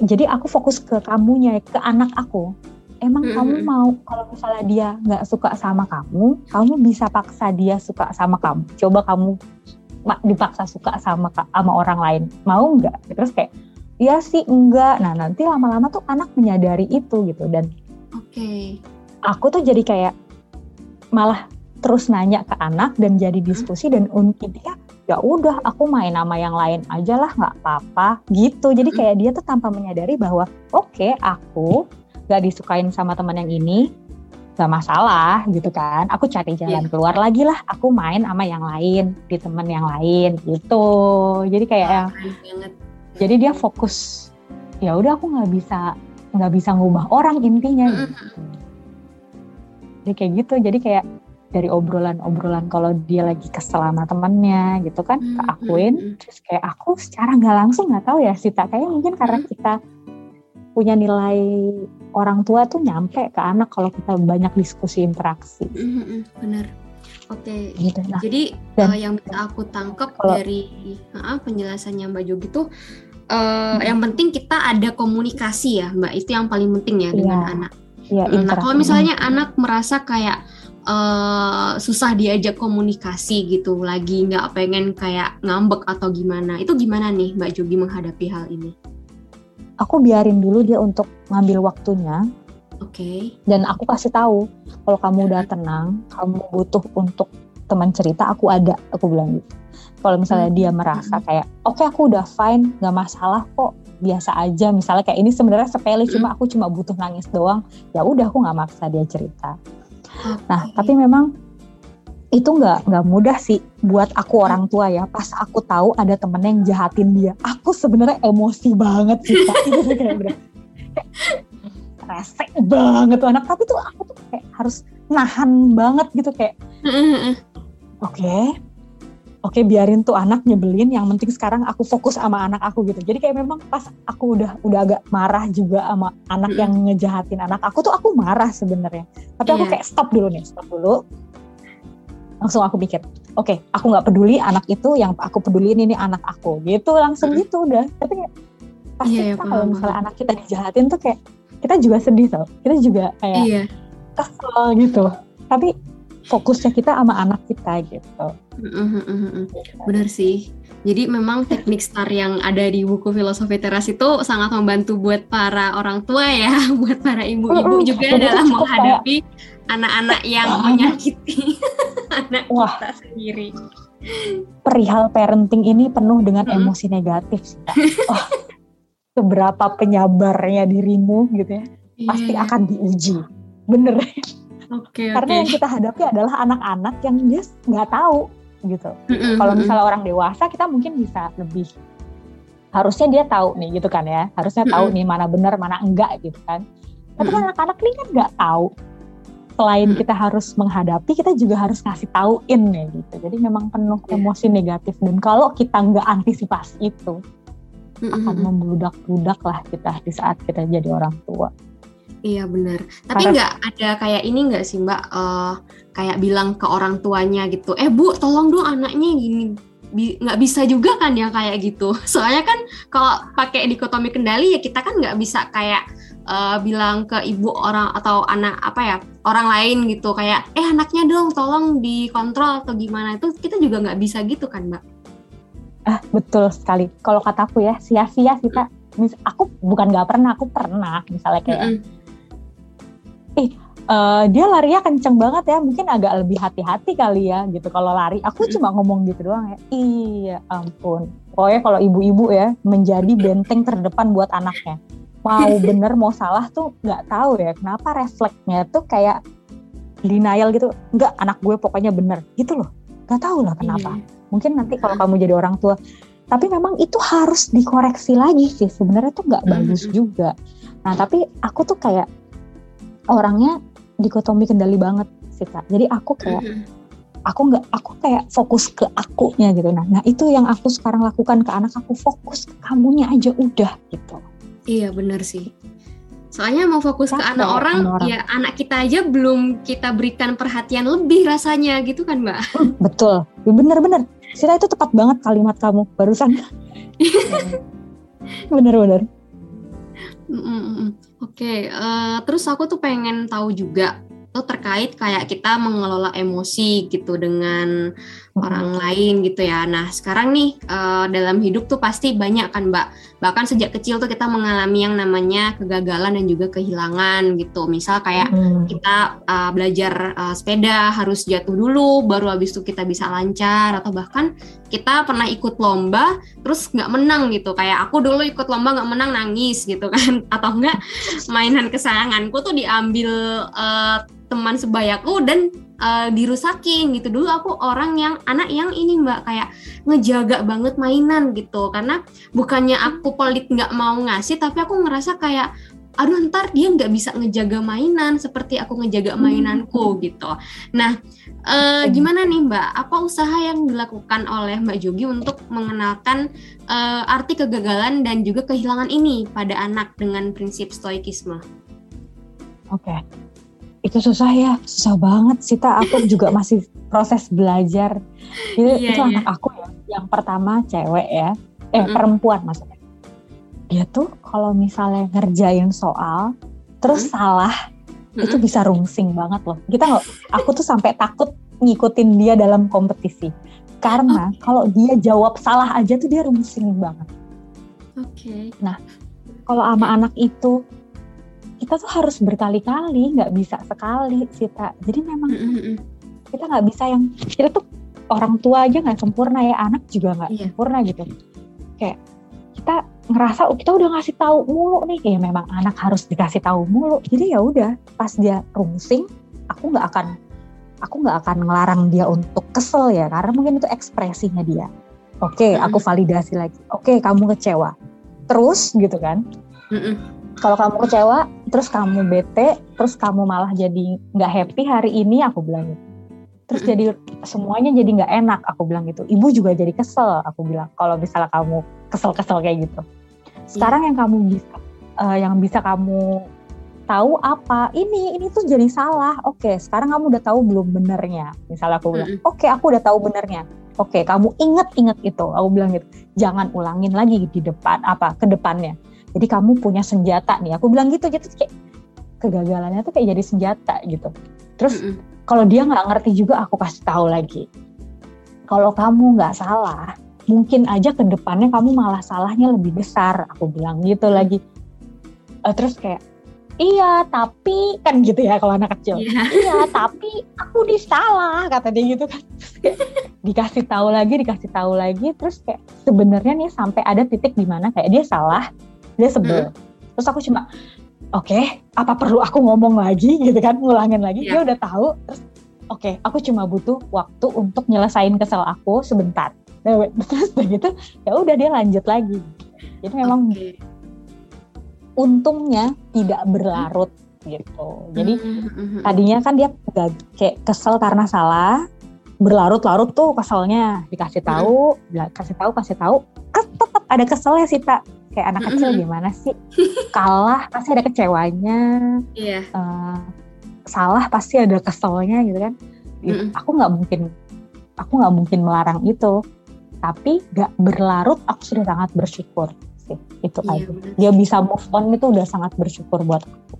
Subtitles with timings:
[0.00, 2.56] jadi aku fokus ke kamunya, ke anak aku.
[3.00, 3.36] Emang Mm-mm.
[3.36, 8.36] kamu mau kalau misalnya dia nggak suka sama kamu, kamu bisa paksa dia suka sama
[8.40, 8.64] kamu.
[8.76, 9.40] Coba kamu
[10.24, 13.52] dipaksa suka sama sama orang lain mau nggak terus kayak
[14.00, 17.68] iya sih enggak nah nanti lama-lama tuh anak menyadari itu gitu dan
[18.16, 18.80] Oke.
[19.20, 20.14] aku tuh jadi kayak
[21.12, 21.44] malah
[21.84, 24.76] terus nanya ke anak dan jadi diskusi dan un- intinya
[25.10, 29.30] ya udah aku main sama yang lain aja lah nggak apa-apa gitu jadi kayak dia
[29.34, 31.82] tuh tanpa menyadari bahwa oke aku
[32.30, 33.90] nggak disukain sama teman yang ini
[34.54, 36.90] gak masalah gitu kan aku cari jalan Iya.
[36.92, 40.86] keluar lagi lah aku main sama yang lain di temen yang lain gitu
[41.48, 42.72] jadi kayak yang Keren banget.
[43.18, 44.28] jadi dia fokus
[44.78, 45.96] ya udah aku nggak bisa
[46.36, 48.14] nggak bisa ngubah orang intinya gitu.
[50.04, 51.04] jadi kayak gitu jadi kayak
[51.50, 57.34] dari obrolan-obrolan kalau dia lagi kesel sama temennya gitu kan keakuin terus kayak aku secara
[57.34, 59.72] nggak langsung nggak tahu ya Sita kayaknya mungkin karena kita
[60.70, 61.38] punya nilai
[62.14, 65.66] orang tua tuh nyampe ke anak kalau kita banyak diskusi interaksi.
[66.38, 66.66] Benar.
[67.26, 67.74] Oke.
[67.74, 70.66] gitu nah Jadi dan- eh, yang bisa aku tangkap Kalau- dari
[71.14, 72.66] ah, penjelasannya Mbak Jogi tuh
[73.26, 76.12] eh, yang penting kita ada komunikasi ya Mbak.
[76.16, 77.72] Itu yang paling penting ya dengan Iya, anak.
[78.06, 80.42] ya Mm, Nah, kalau misalnya anak merasa kayak
[80.86, 87.36] eh, susah diajak komunikasi gitu, lagi nggak pengen kayak ngambek atau gimana, itu gimana nih
[87.36, 88.72] Mbak Jogi menghadapi hal ini?
[89.80, 92.28] aku biarin dulu dia untuk ngambil waktunya.
[92.80, 93.36] Oke.
[93.44, 94.48] dan aku kasih tahu
[94.88, 97.28] kalau kamu udah tenang kamu butuh untuk
[97.68, 98.72] teman cerita aku ada.
[98.96, 99.52] Aku bilang gitu.
[100.00, 100.56] Kalau misalnya Hmm.
[100.56, 103.76] dia merasa kayak oke aku udah fine nggak masalah kok.
[104.00, 104.72] Biasa aja.
[104.72, 107.60] Misalnya kayak ini sebenarnya sepele cuma aku cuma butuh nangis doang.
[107.92, 109.60] Ya udah aku nggak maksa dia cerita
[110.48, 111.32] nah tapi memang
[112.30, 115.02] itu nggak nggak mudah sih buat aku orang tua ya.
[115.10, 119.34] Pas aku tahu ada temen yang jahatin dia aku sebenarnya emosi banget sih
[119.68, 120.36] itu kayak bener
[122.06, 123.44] rese banget tuh anak.
[123.46, 126.54] Tapi tuh aku tuh kayak harus nahan banget gitu kayak
[127.98, 128.14] oke
[129.40, 133.00] oke biarin tuh anak nyebelin yang penting sekarang aku fokus sama anak aku gitu.
[133.00, 137.60] Jadi kayak memang pas aku udah udah agak marah juga sama anak yang ngejahatin anak
[137.64, 139.08] aku tuh aku marah sebenarnya.
[139.40, 139.70] Tapi aku Iya.
[139.76, 141.04] kayak stop dulu nih stop dulu.
[142.40, 143.00] Langsung aku pikir
[143.36, 147.64] oke aku nggak peduli anak itu yang aku peduli ini anak aku gitu langsung gitu
[147.64, 147.88] udah.
[147.96, 148.32] Tapi kayak
[149.00, 151.18] pasti Iya, iya, kita kalau misalnya anak kita dijahatin tuh kayak
[151.60, 152.44] kita juga sedih tau.
[152.60, 153.62] Kita juga kayak Iya.
[154.16, 155.04] kesel gitu.
[155.48, 155.72] Tapi
[156.26, 158.26] fokusnya kita sama anak kita gitu.
[159.88, 160.52] Benar sih.
[160.80, 165.76] Jadi memang teknik STAR yang ada di buku filosofi teras itu sangat membantu buat para
[165.76, 169.20] orang tua ya, buat para ibu-ibu juga dalam menghadapi
[169.68, 171.60] anak-anak yang menyakiti
[172.18, 172.80] anak Wah.
[172.80, 173.48] kita sendiri.
[174.64, 176.56] Perihal parenting ini penuh dengan hmm.
[176.56, 177.60] emosi negatif sih.
[178.08, 178.24] Oh,
[179.12, 181.64] seberapa penyabarnya dirimu gitu ya,
[182.00, 182.08] yeah.
[182.08, 182.40] pasti iya.
[182.48, 183.20] akan diuji.
[183.68, 184.00] Bener.
[184.70, 185.38] Okay, Karena okay.
[185.42, 188.30] yang kita hadapi adalah anak-anak yang dia nggak tahu
[188.70, 188.90] gitu.
[189.10, 189.34] Mm-hmm.
[189.34, 191.66] Kalau misalnya orang dewasa kita mungkin bisa lebih
[192.70, 194.30] harusnya dia tahu nih gitu kan ya.
[194.38, 195.02] Harusnya tahu mm-hmm.
[195.02, 196.62] nih mana benar mana enggak gitu kan.
[197.18, 197.42] Tapi mm-hmm.
[197.50, 198.66] anak-anak ini kan nggak tahu.
[199.58, 203.14] Selain kita harus menghadapi, kita juga harus ngasih tauin nih gitu.
[203.26, 204.16] Jadi memang penuh yeah.
[204.16, 207.18] emosi negatif dan kalau kita nggak antisipasi itu
[208.00, 211.52] akan membludak-bludak lah kita di saat kita jadi orang tua.
[212.20, 212.84] Iya benar.
[213.08, 215.02] Tapi nggak ada kayak ini nggak sih Mbak?
[215.08, 215.54] Uh,
[215.96, 219.44] kayak bilang ke orang tuanya gitu, eh Bu, tolong dong anaknya gini.
[220.20, 221.96] Nggak Bi bisa juga kan ya kayak gitu.
[222.12, 222.58] Soalnya kan
[222.92, 225.88] kalau pakai dikotomi kendali ya kita kan nggak bisa kayak
[226.28, 231.08] uh, bilang ke ibu orang atau anak apa ya orang lain gitu kayak, eh anaknya
[231.08, 234.82] dong tolong dikontrol atau gimana itu kita juga nggak bisa gitu kan Mbak?
[235.88, 236.92] Ah betul sekali.
[237.00, 238.68] Kalau kataku ya sia-sia kita.
[238.98, 241.62] Mis aku bukan nggak pernah, aku pernah misalnya kayak.
[241.62, 241.99] Mm -mm
[243.40, 243.50] ih
[243.90, 245.58] uh, dia larinya kenceng banget ya.
[245.58, 247.66] Mungkin agak lebih hati-hati kali ya gitu.
[247.68, 249.58] Kalau lari aku cuma ngomong gitu doang ya.
[249.74, 251.10] Iya ampun.
[251.34, 254.78] Pokoknya kalau ibu-ibu ya menjadi benteng terdepan buat anaknya.
[255.26, 259.26] Mau bener mau salah tuh nggak tahu ya kenapa refleksnya tuh kayak
[260.06, 260.70] denial gitu.
[260.94, 262.70] Nggak anak gue pokoknya bener gitu loh.
[263.10, 263.98] Nggak tahu lah kenapa.
[263.98, 264.18] Iya.
[264.30, 265.74] mungkin nanti kalau kamu jadi orang tua.
[266.30, 268.70] Tapi memang itu harus dikoreksi lagi sih.
[268.70, 270.38] Sebenarnya tuh nggak bagus juga.
[270.86, 272.06] Nah tapi aku tuh kayak
[273.08, 273.62] orangnya
[274.00, 275.64] dikotomi kendali banget sih kak.
[275.72, 276.42] Jadi aku kayak
[277.24, 279.70] aku nggak aku kayak fokus ke akunya gitu.
[279.72, 283.72] Nah nah itu yang aku sekarang lakukan ke anak aku fokus ke kamunya aja udah
[283.92, 284.16] gitu.
[284.68, 285.52] Iya benar sih.
[286.30, 288.06] Soalnya mau fokus Capek, ke anak orang, orang.
[288.06, 292.38] ya anak kita aja belum kita berikan perhatian lebih rasanya gitu kan mbak?
[292.54, 293.26] Hmm, betul.
[293.42, 294.06] Bener-bener.
[294.30, 296.38] Sita itu tepat banget kalimat kamu barusan.
[298.54, 299.10] Bener-bener
[301.20, 306.14] Oke, okay, uh, eh, terus aku tuh pengen tahu juga tuh terkait kayak kita mengelola
[306.14, 307.92] emosi gitu dengan
[308.38, 309.66] orang lain gitu ya.
[309.66, 312.94] Nah sekarang nih uh, dalam hidup tuh pasti banyak kan mbak.
[313.20, 317.66] Bahkan sejak kecil tuh kita mengalami yang namanya kegagalan dan juga kehilangan gitu.
[317.66, 318.70] Misal kayak hmm.
[318.70, 323.82] kita uh, belajar uh, sepeda harus jatuh dulu, baru habis itu kita bisa lancar.
[323.82, 324.38] Atau bahkan
[324.70, 327.52] kita pernah ikut lomba terus nggak menang gitu.
[327.52, 330.22] Kayak aku dulu ikut lomba nggak menang nangis gitu kan.
[330.34, 330.78] Atau enggak
[331.28, 333.10] mainan kesayanganku tuh diambil
[333.52, 339.24] uh, teman sebayaku dan uh, dirusakin gitu dulu aku orang yang anak yang ini mbak
[339.24, 339.48] kayak
[339.88, 342.04] ngejaga banget mainan gitu karena
[342.36, 345.56] bukannya aku pelit nggak mau ngasih tapi aku ngerasa kayak
[345.98, 349.20] aduh ntar dia nggak bisa ngejaga mainan seperti aku ngejaga hmm.
[349.20, 350.38] mainanku gitu.
[350.72, 350.96] Nah,
[351.44, 352.68] uh, gimana nih Mbak?
[352.86, 356.30] Apa usaha yang dilakukan oleh Mbak Jogi untuk mengenalkan
[356.70, 361.42] uh, arti kegagalan dan juga kehilangan ini pada anak dengan prinsip stoikisme?
[362.70, 363.02] Oke, okay
[363.80, 366.60] itu susah ya susah banget Sita aku juga masih
[366.92, 367.96] proses belajar
[368.56, 369.08] itu, iya, itu iya.
[369.08, 371.30] anak aku ya yang pertama cewek ya
[371.72, 371.92] eh mm.
[371.96, 372.76] perempuan maksudnya
[373.72, 376.36] dia tuh kalau misalnya ngerjain soal
[376.84, 377.10] terus mm.
[377.16, 377.54] salah
[378.12, 378.20] mm.
[378.20, 381.32] itu bisa rungsing banget loh kita nggak aku tuh sampai takut
[381.64, 383.32] ngikutin dia dalam kompetisi
[383.80, 384.44] karena okay.
[384.44, 387.08] kalau dia jawab salah aja tuh dia rungsing banget
[387.96, 388.52] oke okay.
[388.60, 388.76] nah
[389.48, 390.60] kalau sama anak itu
[391.60, 395.76] kita tuh harus berkali-kali nggak bisa sekali Sita jadi memang mm-hmm.
[396.32, 397.64] kita nggak bisa yang kita tuh
[398.10, 400.42] orang tua aja nggak sempurna ya anak juga nggak yeah.
[400.50, 401.02] sempurna gitu.
[401.78, 401.96] Kayak
[402.58, 402.74] kita
[403.08, 404.98] ngerasa oh, kita udah ngasih tahu mulu nih.
[405.00, 406.98] Kayak memang anak harus dikasih tahu mulu.
[407.06, 409.06] Jadi ya udah pas dia rungsing
[409.48, 410.06] aku nggak akan
[410.82, 414.66] aku nggak akan ngelarang dia untuk kesel ya karena mungkin itu ekspresinya dia.
[415.22, 416.58] Oke okay, aku validasi lagi.
[416.74, 417.78] Oke okay, kamu kecewa.
[418.26, 419.22] Terus gitu kan
[419.70, 421.18] mm kalau kamu kecewa
[421.52, 425.84] terus kamu bete terus kamu malah jadi nggak happy hari ini aku bilang gitu.
[426.50, 426.84] Terus jadi
[427.22, 429.06] semuanya jadi nggak enak aku bilang gitu.
[429.06, 432.80] Ibu juga jadi kesel aku bilang kalau misalnya kamu kesel-kesel kayak gitu.
[433.46, 434.56] Sekarang yang kamu bisa
[434.98, 436.26] uh, yang bisa kamu
[436.90, 437.70] tahu apa?
[437.70, 439.20] Ini ini tuh jadi salah.
[439.22, 443.46] Oke sekarang kamu udah tahu belum benernya misalnya aku bilang oke aku udah tahu benernya
[443.78, 445.26] oke kamu inget-inget itu.
[445.30, 445.86] Aku bilang gitu
[446.18, 448.74] jangan ulangin lagi di depan apa ke depannya
[449.14, 450.56] jadi kamu punya senjata nih.
[450.56, 451.52] Aku bilang gitu jadi kayak
[452.20, 454.08] kegagalannya tuh kayak jadi senjata gitu.
[454.60, 454.94] Terus mm -hmm.
[455.26, 457.50] kalau dia nggak ngerti juga aku kasih tahu lagi.
[458.46, 459.94] Kalau kamu nggak salah
[460.30, 463.26] mungkin aja ke depannya kamu malah salahnya lebih besar.
[463.34, 464.38] Aku bilang gitu lagi.
[465.42, 465.98] Uh, terus kayak
[466.60, 469.02] iya tapi kan gitu ya kalau anak kecil.
[469.02, 469.22] Iya.
[469.42, 472.22] iya tapi aku disalah kata dia gitu kan.
[473.26, 475.10] Dikasih tahu lagi dikasih tahu lagi.
[475.18, 478.52] Terus kayak sebenarnya nih sampai ada titik di mana kayak dia salah
[479.00, 479.48] dia sebel.
[479.96, 480.46] Terus aku cuma
[481.10, 481.40] oke
[481.74, 483.16] apa perlu aku ngomong lagi?
[483.26, 484.28] Gitu kan ngulangin lagi.
[484.28, 484.44] Iya.
[484.44, 485.20] dia udah tahu terus
[485.72, 489.32] oke aku cuma butuh waktu untuk nyelesain kesel aku sebentar.
[489.64, 490.72] Nah, terus begitu
[491.08, 492.20] ya udah dia lanjut lagi.
[492.80, 493.56] Jadi memang Oke.
[494.96, 496.92] untungnya tidak berlarut
[497.24, 497.92] gitu.
[497.92, 498.80] Jadi Mhm, mhm.
[498.80, 499.48] tadinya kan dia
[500.16, 501.68] kayak kesel karena salah
[502.20, 503.88] berlarut-larut tuh keselnya.
[503.88, 505.96] Dikasih tahu bila- kasih tahu kasih tahu.
[506.30, 507.80] Kan tetap ada keselnya sih tak
[508.12, 509.32] kayak anak kecil gimana sih?
[509.90, 511.58] Kalah pasti ada kecewanya.
[512.12, 512.44] Iya.
[512.44, 512.98] eh,
[513.64, 515.54] salah pasti ada keselnya gitu kan.
[516.00, 516.32] Mm-mm.
[516.32, 517.00] aku nggak mungkin
[517.76, 519.24] aku nggak mungkin melarang itu.
[519.80, 523.00] Tapi gak berlarut aku sudah sangat bersyukur sih.
[523.20, 523.72] Itu Iya, aja.
[523.96, 526.56] dia bisa move on itu udah sangat bersyukur buat aku.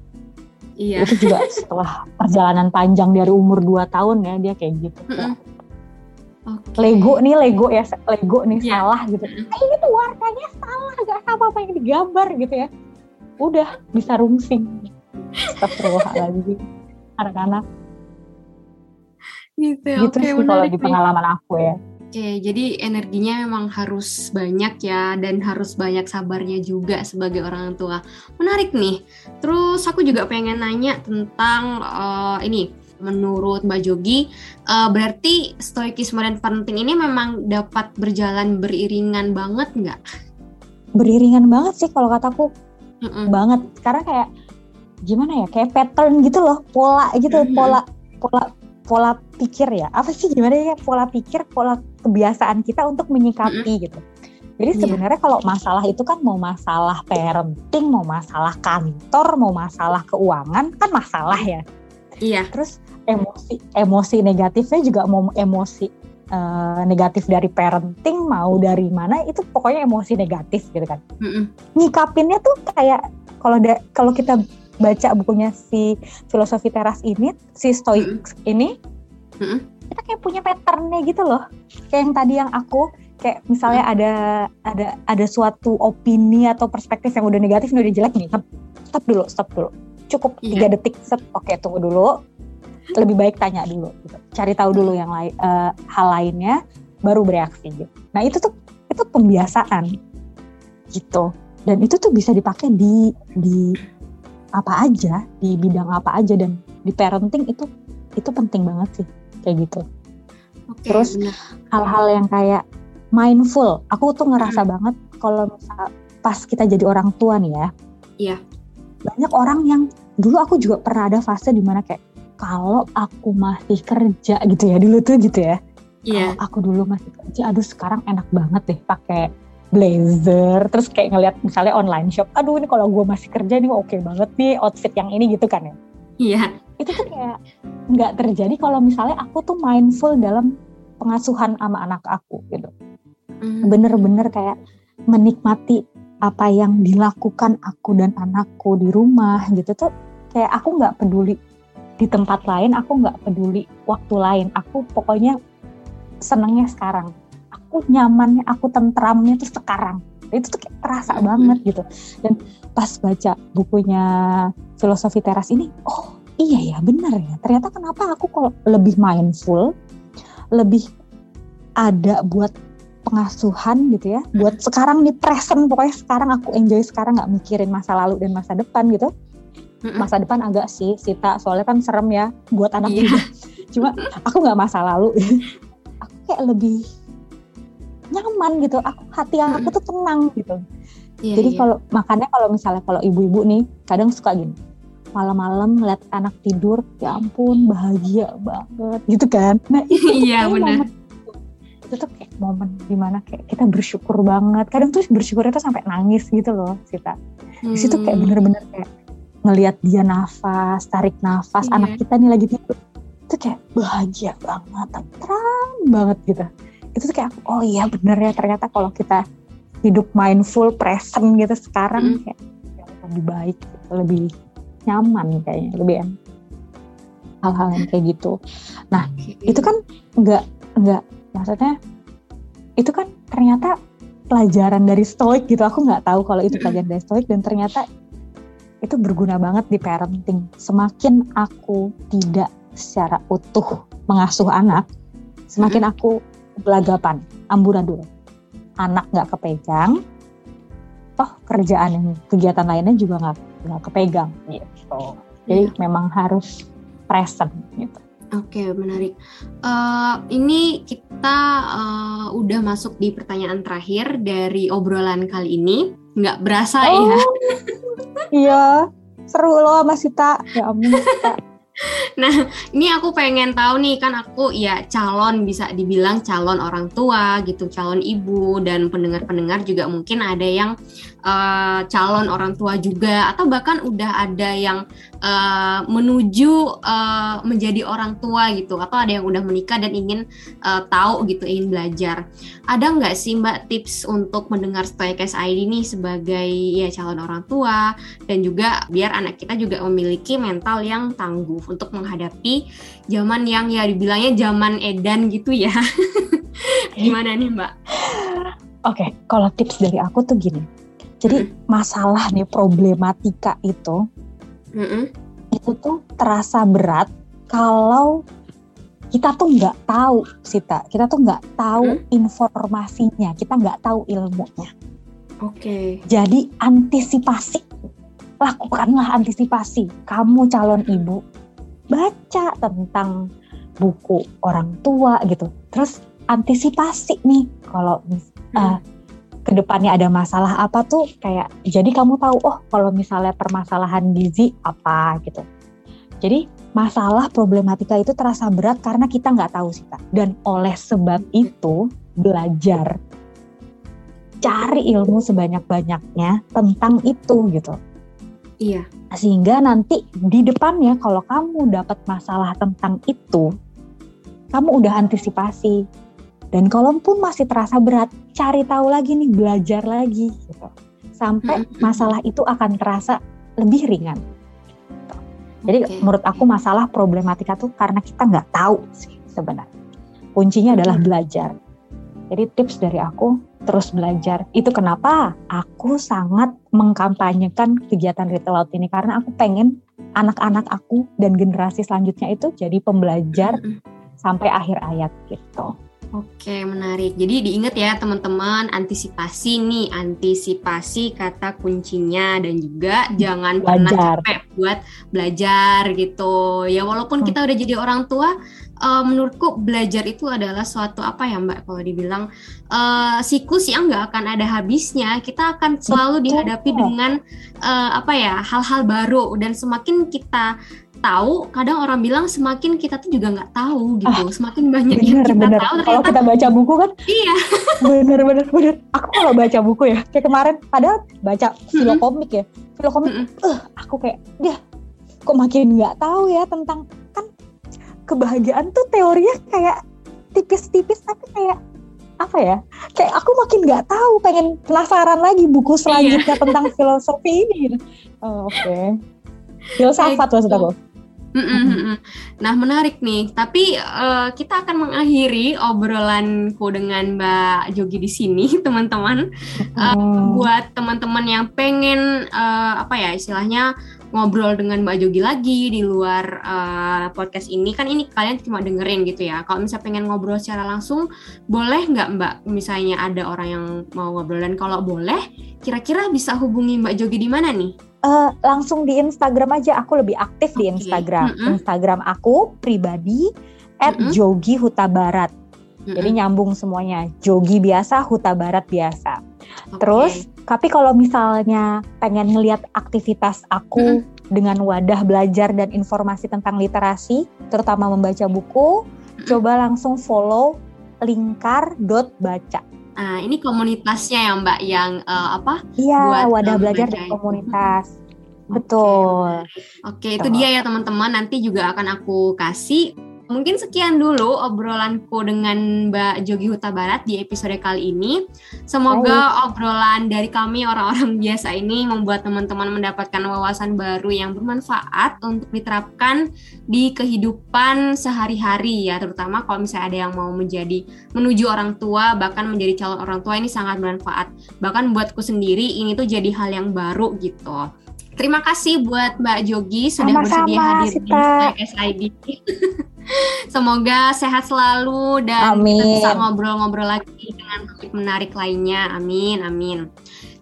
[0.81, 1.05] Iya.
[1.05, 5.01] itu juga setelah perjalanan panjang dari umur 2 tahun ya dia kayak gitu.
[5.07, 5.37] Mm-mm.
[6.41, 6.73] Oke.
[6.77, 8.81] Lego nih Lego ya Lego nih Iya.
[8.81, 9.45] salah gitu Mm-mm.
[9.47, 12.69] "Ah, ini tuh warnanya salah gak sama apa yang digambar gitu ya
[13.37, 14.65] udah bisa rungsing
[15.31, 16.59] Astagfirullahaladzim
[17.21, 17.65] anak-anak
[19.55, 20.81] Gitu, gitu Oke, sih kalau di nih.
[20.81, 21.75] pengalaman aku ya
[22.11, 28.03] Oke, jadi energinya memang harus banyak ya dan harus banyak sabarnya juga sebagai orang tua.
[28.35, 29.07] Menarik nih.
[29.39, 32.75] Terus aku juga pengen nanya tentang eh, ini.
[33.01, 34.29] Menurut Mbak Jogi,
[34.65, 40.01] eh, berarti stoikisme dan parenting ini memang dapat berjalan beriringan banget nggak?
[40.91, 42.51] beriringan banget sih kalau kataku
[42.99, 43.31] Mm-mm.
[43.31, 44.29] banget karena kayak
[45.07, 47.55] gimana ya kayak pattern gitu loh pola gitu Mhm.
[47.55, 47.81] pola
[48.19, 48.43] pola
[48.83, 54.03] pola pikir ya apa sih gimana ya pola pikir pola kebiasaan kita untuk menyikapi gitu
[54.59, 54.81] jadi Iya.
[54.83, 60.91] sebenarnya kalau masalah itu kan mau masalah parenting mau masalah kantor mau masalah keuangan kan
[60.91, 61.63] masalah ya
[62.19, 62.51] Iya.
[62.51, 62.83] terus
[63.15, 65.87] emosi emosi negatifnya juga mau emosi
[66.31, 71.03] eh, negatif dari parenting mau dari mana itu pokoknya emosi negatif gitu kan.
[71.19, 71.51] Mm-mm.
[71.75, 73.11] nyikapinnya tuh kayak
[73.43, 74.39] kalau da- kalau kita
[74.81, 75.99] baca bukunya si
[76.33, 78.81] filosofi teras ini si stoik ini
[79.37, 79.61] Mm-mm.
[79.93, 81.45] kita kayak punya patternnya gitu loh.
[81.91, 82.89] Kayak yang tadi yang aku
[83.21, 84.13] kayak misalnya ada
[84.65, 88.45] ada ada suatu opini atau perspektif yang udah negatif udah jelek nih stop,
[88.89, 89.69] stop dulu stop dulu.
[90.09, 92.25] Cukup tiga detik set oke tunggu dulu
[92.97, 94.17] lebih baik tanya dulu gitu.
[94.35, 96.65] cari tahu dulu yang lain eh, hal lainnya
[97.01, 97.91] baru bereaksi gitu.
[98.13, 98.53] Nah itu tuh
[98.91, 99.97] itu pembiasaan
[100.91, 101.33] gitu.
[101.65, 103.77] Dan itu tuh bisa dipakai di di
[104.51, 106.35] apa aja di bidang apa aja.
[106.37, 107.65] Dan di parenting itu
[108.19, 109.07] itu penting banget sih
[109.47, 109.81] kayak gitu.
[110.71, 111.19] Oke, Terus,
[111.75, 112.63] hal-hal yang kayak
[113.11, 115.91] mindful aku tuh ngerasa banget kalau misal
[116.23, 117.69] pas kita jadi orang tua nih ya.
[118.21, 118.37] Iya.
[119.01, 119.83] banyak orang yang
[120.21, 122.05] dulu aku juga pernah ada fase di mana kayak
[122.41, 125.61] kalau aku masih kerja gitu ya dulu tuh gitu ya
[126.01, 126.33] Iya.
[126.33, 129.29] kalau aku dulu masih kerja aduh sekarang enak banget deh pakai
[129.71, 133.93] blazer terus kayak ngeliat misalnya online shop aduh ini kalau gue masih kerja nih oke
[134.01, 135.75] banget nih outfit yang ini gitu kan ya
[136.17, 136.43] Iya.
[136.77, 137.37] itu tuh kayak
[137.93, 140.57] nggak terjadi kalau misalnya aku tuh mindful dalam
[140.97, 142.73] pengasuhan sama anak aku gitu
[143.41, 143.73] Mm.
[143.73, 144.61] bener-bener kayak
[145.09, 145.81] menikmati
[146.21, 149.89] apa yang dilakukan aku dan anakku di rumah gitu tuh
[150.29, 151.41] kayak aku nggak peduli
[152.01, 154.47] di tempat lain aku nggak peduli waktu lain.
[154.57, 155.37] Aku pokoknya
[156.17, 157.13] senengnya sekarang.
[157.53, 160.01] Aku nyamannya aku tentramnya tuh sekarang.
[160.33, 161.25] Itu tuh kayak terasa Mhm.
[161.29, 161.83] banget gitu.
[162.25, 162.41] Dan
[162.73, 164.05] pas baca bukunya
[164.81, 167.37] filosofi teras ini oh iya ya benar ya.
[167.45, 169.77] Ternyata kenapa aku kalau lebih mindful
[170.49, 170.89] lebih
[171.77, 172.51] ada buat
[173.01, 177.97] pengasuhan gitu ya buat sekarang nih present pokoknya sekarang aku enjoy sekarang nggak mikirin masa
[177.97, 179.09] lalu dan masa depan gitu
[179.81, 179.97] Mm-mm.
[179.97, 183.17] masa depan agak sih Sita soalnya kan serem ya buat anak juga.
[183.73, 185.17] Cuma aku nggak masa lalu.
[186.05, 186.81] Aku kayak lebih
[188.09, 188.81] nyaman gitu.
[188.81, 190.57] Aku hati aku tuh tenang gitu.
[191.21, 191.59] Iya, jadi iya.
[191.61, 194.57] kalau makanya kalau misalnya kalau ibu-ibu nih kadang suka gini.
[195.13, 199.61] Malam-malam ngeliat anak tidur ya ampun bahagia banget gitu kan.
[199.69, 200.77] Nah itu tuh Iya, benar.
[200.81, 200.89] momen
[201.91, 204.71] itu tuh kayak momen di mana kayak kita bersyukur banget.
[204.71, 207.19] Kadang tuh bersyukur itu sampai nangis gitu loh Sita.
[207.61, 208.25] Di situ kayak Hmm.
[208.25, 208.89] bener-bener kayak
[209.41, 211.75] ngelihat dia nafas tarik nafas Iya.
[211.77, 212.77] anak kita nih lagi tidur
[213.31, 216.45] itu kayak bahagia banget tenang banget gitu
[216.91, 219.23] itu tuh kayak oh iya bener ya ternyata kalau kita
[219.81, 222.23] hidup mindful present gitu sekarang Mm.
[222.27, 222.39] kayak
[223.09, 224.25] lebih baik gitu, lebih
[224.85, 226.19] nyaman kayaknya lebih enak
[227.41, 228.33] hal-hal yang kayak gitu.
[228.93, 229.09] Nah,
[229.41, 229.81] itu kan
[230.15, 230.45] nggak
[230.77, 231.81] nggak maksudnya
[232.77, 233.81] itu kan ternyata
[234.29, 235.65] pelajaran dari stoik gitu.
[235.65, 237.89] Aku nggak tahu kalau itu pelajaran dari stoik dan ternyata
[238.81, 240.49] itu berguna banget di parenting.
[240.57, 244.89] Semakin aku tidak secara utuh mengasuh anak,
[245.47, 246.19] semakin aku
[246.65, 247.21] belagapan,
[247.53, 248.01] amburadul.
[248.81, 250.01] Anak nggak kepegang,
[251.21, 255.03] toh kerjaan yang kegiatan lainnya juga nggak nggak kepegang gitu.
[255.45, 256.65] Jadi memang harus
[257.05, 258.01] present gitu.
[258.31, 259.19] Oke, menarik.
[259.43, 261.39] Eh, ini kita
[261.77, 265.91] eh, udah masuk di pertanyaan terakhir dari obrolan kali ini.
[266.15, 267.19] Nggak berasa ya.
[268.31, 268.89] Iya,
[269.27, 270.39] seru loh Mas Sita.
[270.55, 270.97] Ya ampun.
[272.21, 272.35] Nah,
[272.77, 277.73] ini aku pengen tahu nih kan aku ya calon bisa dibilang calon orang tua gitu,
[277.73, 280.77] calon ibu dan pendengar-pendengar juga mungkin ada yang
[281.21, 284.85] eh, calon orang tua juga atau bahkan udah ada yang
[285.21, 290.27] eh, menuju eh, menjadi orang tua gitu atau ada yang udah menikah dan ingin
[290.61, 292.29] eh, tahu gitu, ingin belajar.
[292.67, 297.95] Ada nggak sih Mbak tips untuk mendengar Stoikes ID nih sebagai ya calon orang tua
[298.25, 302.69] dan juga biar anak kita juga memiliki mental yang tangguh untuk menghadapi
[303.11, 305.73] zaman yang ya dibilangnya zaman edan gitu ya.
[307.01, 307.73] Gimana nih Mbak?
[308.89, 310.61] Oke, kalau tips dari aku tuh gini.
[311.21, 314.09] Jadi masalah nih problematika itu
[314.73, 315.13] Mm-mm.
[315.53, 317.13] itu tuh terasa berat
[317.45, 318.25] kalau
[319.11, 324.71] kita tuh nggak tahu Sita, kita tuh nggak tahu informasinya, kita nggak tahu ilmunya.
[325.43, 325.99] Oke.
[326.07, 327.59] Jadi antisipasi,
[328.39, 329.91] lakukanlah antisipasi.
[330.07, 331.27] Kamu calon ibu,
[331.91, 333.35] baca tentang
[333.83, 335.51] buku orang tua gitu.
[335.75, 335.99] Terus
[336.31, 338.83] antisipasi nih kalau mis- Hmm.
[339.41, 344.53] Ke depannya ada masalah apa tuh kayak jadi kamu tahu oh kalau misalnya permasalahan gizi
[344.65, 345.43] apa gitu.
[346.21, 346.45] Jadi
[346.77, 350.05] masalah problematika itu terasa berat karena kita nggak tahu sih Kak.
[350.13, 353.01] Dan oleh sebab itu belajar
[354.41, 357.75] cari ilmu sebanyak-banyaknya tentang itu gitu.
[358.61, 358.85] Iya.
[359.17, 363.53] Sehingga nanti di depannya kalau kamu dapat masalah tentang itu,
[364.53, 365.89] kamu udah antisipasi.
[366.51, 370.69] Dan kalaupun masih terasa berat, cari tahu lagi nih, belajar lagi gitu.
[371.15, 373.23] Sampai masalah itu akan terasa
[373.55, 374.19] lebih ringan.
[374.19, 375.17] Gitu.
[375.63, 375.95] Jadi Oke.
[376.03, 379.79] menurut aku masalah problematika tuh karena kita nggak tahu sih sebenarnya.
[380.35, 381.55] Kuncinya adalah belajar.
[382.31, 384.47] Jadi tips dari aku terus belajar.
[384.55, 389.83] Itu kenapa aku sangat mengkampanyekan kegiatan Retail Laut ini karena aku pengen
[390.15, 393.59] anak-anak aku dan generasi selanjutnya itu jadi pembelajar
[394.17, 395.77] sampai akhir ayat gitu.
[396.11, 397.15] Oke, menarik.
[397.15, 404.19] Jadi diingat ya teman-teman, antisipasi nih, antisipasi kata kuncinya dan juga jangan pernah Belajar.
[404.19, 404.79] capek buat
[405.15, 406.67] belajar gitu.
[406.67, 407.27] Ya walaupun Hmm.
[407.31, 408.27] kita udah jadi orang tua,
[408.75, 412.25] eh, menurutku belajar itu adalah suatu apa ya Mbak kalau dibilang
[412.67, 415.23] eh, siklus yang nggak akan ada habisnya.
[415.23, 417.23] Kita akan selalu dihadapi dengan
[417.63, 420.59] eh, apa ya hal-hal baru dan semakin kita
[421.01, 424.23] tahu, kadang orang bilang semakin kita tuh juga nggak tahu gitu.
[424.31, 425.61] Semakin banyak yang Bener kita bener.
[425.61, 427.37] tahu Kalau ternyata kita baca buku kan iya.
[427.89, 428.75] bener bener bener.
[428.93, 432.45] Aku kalau baca buku ya kayak kemarin padahal baca filokomik ya.
[432.77, 433.27] Filokomik Mm-mm.
[433.49, 434.57] eh aku kayak dia
[435.21, 437.25] kok makin nggak tahu ya tentang kan
[438.09, 439.85] kebahagiaan tuh teorinya kayak
[440.33, 441.59] tipis-tipis tapi kayak
[442.21, 442.57] apa ya
[442.93, 447.77] kayak aku makin nggak tahu pengen penasaran lagi buku selanjutnya tentang filosofi ini gitu.
[448.21, 449.01] oh, oke
[449.77, 450.53] filsafat Kayak maksud
[451.35, 451.97] mm-mm.
[452.41, 459.31] Nah menarik nih, tapi eh, kita akan mengakhiri obrolanku dengan Mbak Jogi di sini, teman-teman.
[459.77, 460.35] Hmm.
[460.35, 463.79] Buat teman-teman yang pengen eh, apa ya istilahnya
[464.11, 469.07] ngobrol dengan Mbak Jogi lagi di luar eh, podcast ini, kan ini kalian cuma dengerin
[469.07, 469.43] gitu ya.
[469.47, 471.11] Kalau misalnya pengen ngobrol secara langsung,
[471.47, 472.35] boleh nggak Mbak?
[472.51, 475.21] Misalnya ada orang yang mau ngobrol dan kalau boleh,
[475.63, 477.91] kira-kira bisa hubungi Mbak Jogi di mana nih?
[478.01, 480.81] Eh, langsung di Instagram aja aku lebih aktif di Oke.
[480.81, 481.61] Instagram Mm-mm.
[481.61, 483.29] Instagram aku pribadi
[483.77, 484.09] at Mm-mm.
[484.09, 485.29] Jogi Huta Barat
[485.85, 486.17] jadi Mm-mm.
[486.17, 489.21] nyambung semuanya Jogi biasa Huta Barat biasa
[489.71, 489.81] Oke.
[489.83, 490.13] terus
[490.47, 497.91] tapi kalau misalnya pengen ngelihat aktivitas aku dengan wadah belajar dan informasi tentang literasi terutama
[497.91, 499.27] membaca buku Mm-mm.
[499.27, 500.59] coba langsung follow
[501.01, 505.65] lingkar.baca Nah, ini komunitasnya ya Mbak yang eh, apa?
[505.81, 507.09] iya Buat, wadah um, belajar dan itu.
[507.09, 507.87] komunitas
[508.51, 509.47] betul
[509.87, 510.37] Oke, itu Betul.
[510.37, 511.11] dia ya teman-teman.
[511.15, 512.93] Nanti juga akan aku kasih
[513.31, 518.27] Mungkin sekian dulu obrolanku dengan Mbak Jogi Huta Barat di episode kali ini.
[518.67, 525.47] Semoga obrolan dari kami orang-orang biasa ini membuat teman-teman mendapatkan wawasan baru yang bermanfaat untuk
[525.55, 526.35] diterapkan
[526.67, 530.83] di kehidupan sehari-hari ya, terutama kalau misalnya ada yang mau menjadi
[531.15, 534.59] menuju orang tua bahkan menjadi calon orang tua ini sangat bermanfaat.
[534.59, 537.71] Bahkan buatku sendiri ini tuh jadi hal yang baru gitu.
[538.19, 541.31] Terima kasih buat Mbak Jogi sudah Sama-sama, bersedia hadir di Sita.
[541.63, 542.01] SID.
[543.51, 545.95] Semoga sehat selalu dan kita Amin.
[545.99, 548.95] bisa ngobrol-ngobrol lagi dengan topik menarik lainnya.
[548.95, 549.91] Amin, amin.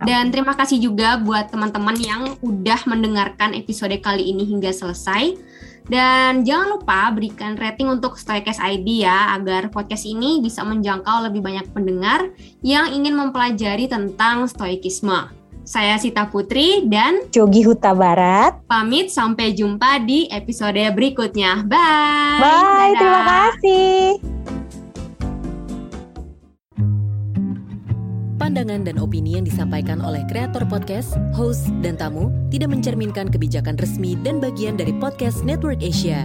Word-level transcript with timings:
Dan 0.04 0.30
terima 0.30 0.54
kasih 0.54 0.78
juga 0.78 1.18
buat 1.18 1.50
teman-teman 1.50 1.96
yang 1.98 2.22
udah 2.38 2.86
mendengarkan 2.86 3.56
episode 3.56 3.96
kali 3.98 4.30
ini 4.30 4.46
hingga 4.46 4.70
selesai. 4.70 5.34
Dan 5.88 6.44
jangan 6.44 6.76
lupa 6.76 7.08
berikan 7.16 7.56
rating 7.56 7.88
untuk 7.88 8.20
Stoikes 8.20 8.60
ID 8.60 9.08
ya, 9.08 9.32
agar 9.32 9.72
podcast 9.72 10.04
ini 10.04 10.44
bisa 10.44 10.60
menjangkau 10.60 11.32
lebih 11.32 11.40
banyak 11.40 11.64
pendengar 11.72 12.28
yang 12.60 12.92
ingin 12.92 13.16
mempelajari 13.16 13.88
tentang 13.88 14.44
stoikisme. 14.44 15.37
Saya 15.68 16.00
Sita 16.00 16.24
Putri 16.32 16.88
dan 16.88 17.28
Jogi 17.28 17.60
Huta 17.60 17.92
Barat. 17.92 18.56
pamit 18.64 19.12
sampai 19.12 19.52
jumpa 19.52 20.00
di 20.00 20.24
episode 20.32 20.80
berikutnya. 20.96 21.60
Bye. 21.68 22.40
Bye, 22.40 22.96
Dadah. 22.96 22.96
terima 22.96 23.20
kasih. 23.28 24.04
Pandangan 28.40 28.80
dan 28.80 28.96
opini 28.96 29.36
yang 29.36 29.44
disampaikan 29.44 30.00
oleh 30.00 30.24
kreator 30.24 30.64
podcast, 30.64 31.20
host, 31.36 31.68
dan 31.84 32.00
tamu 32.00 32.32
tidak 32.48 32.72
mencerminkan 32.72 33.28
kebijakan 33.28 33.76
resmi 33.76 34.16
dan 34.24 34.40
bagian 34.40 34.72
dari 34.72 34.96
podcast 34.96 35.44
Network 35.44 35.84
Asia. 35.84 36.24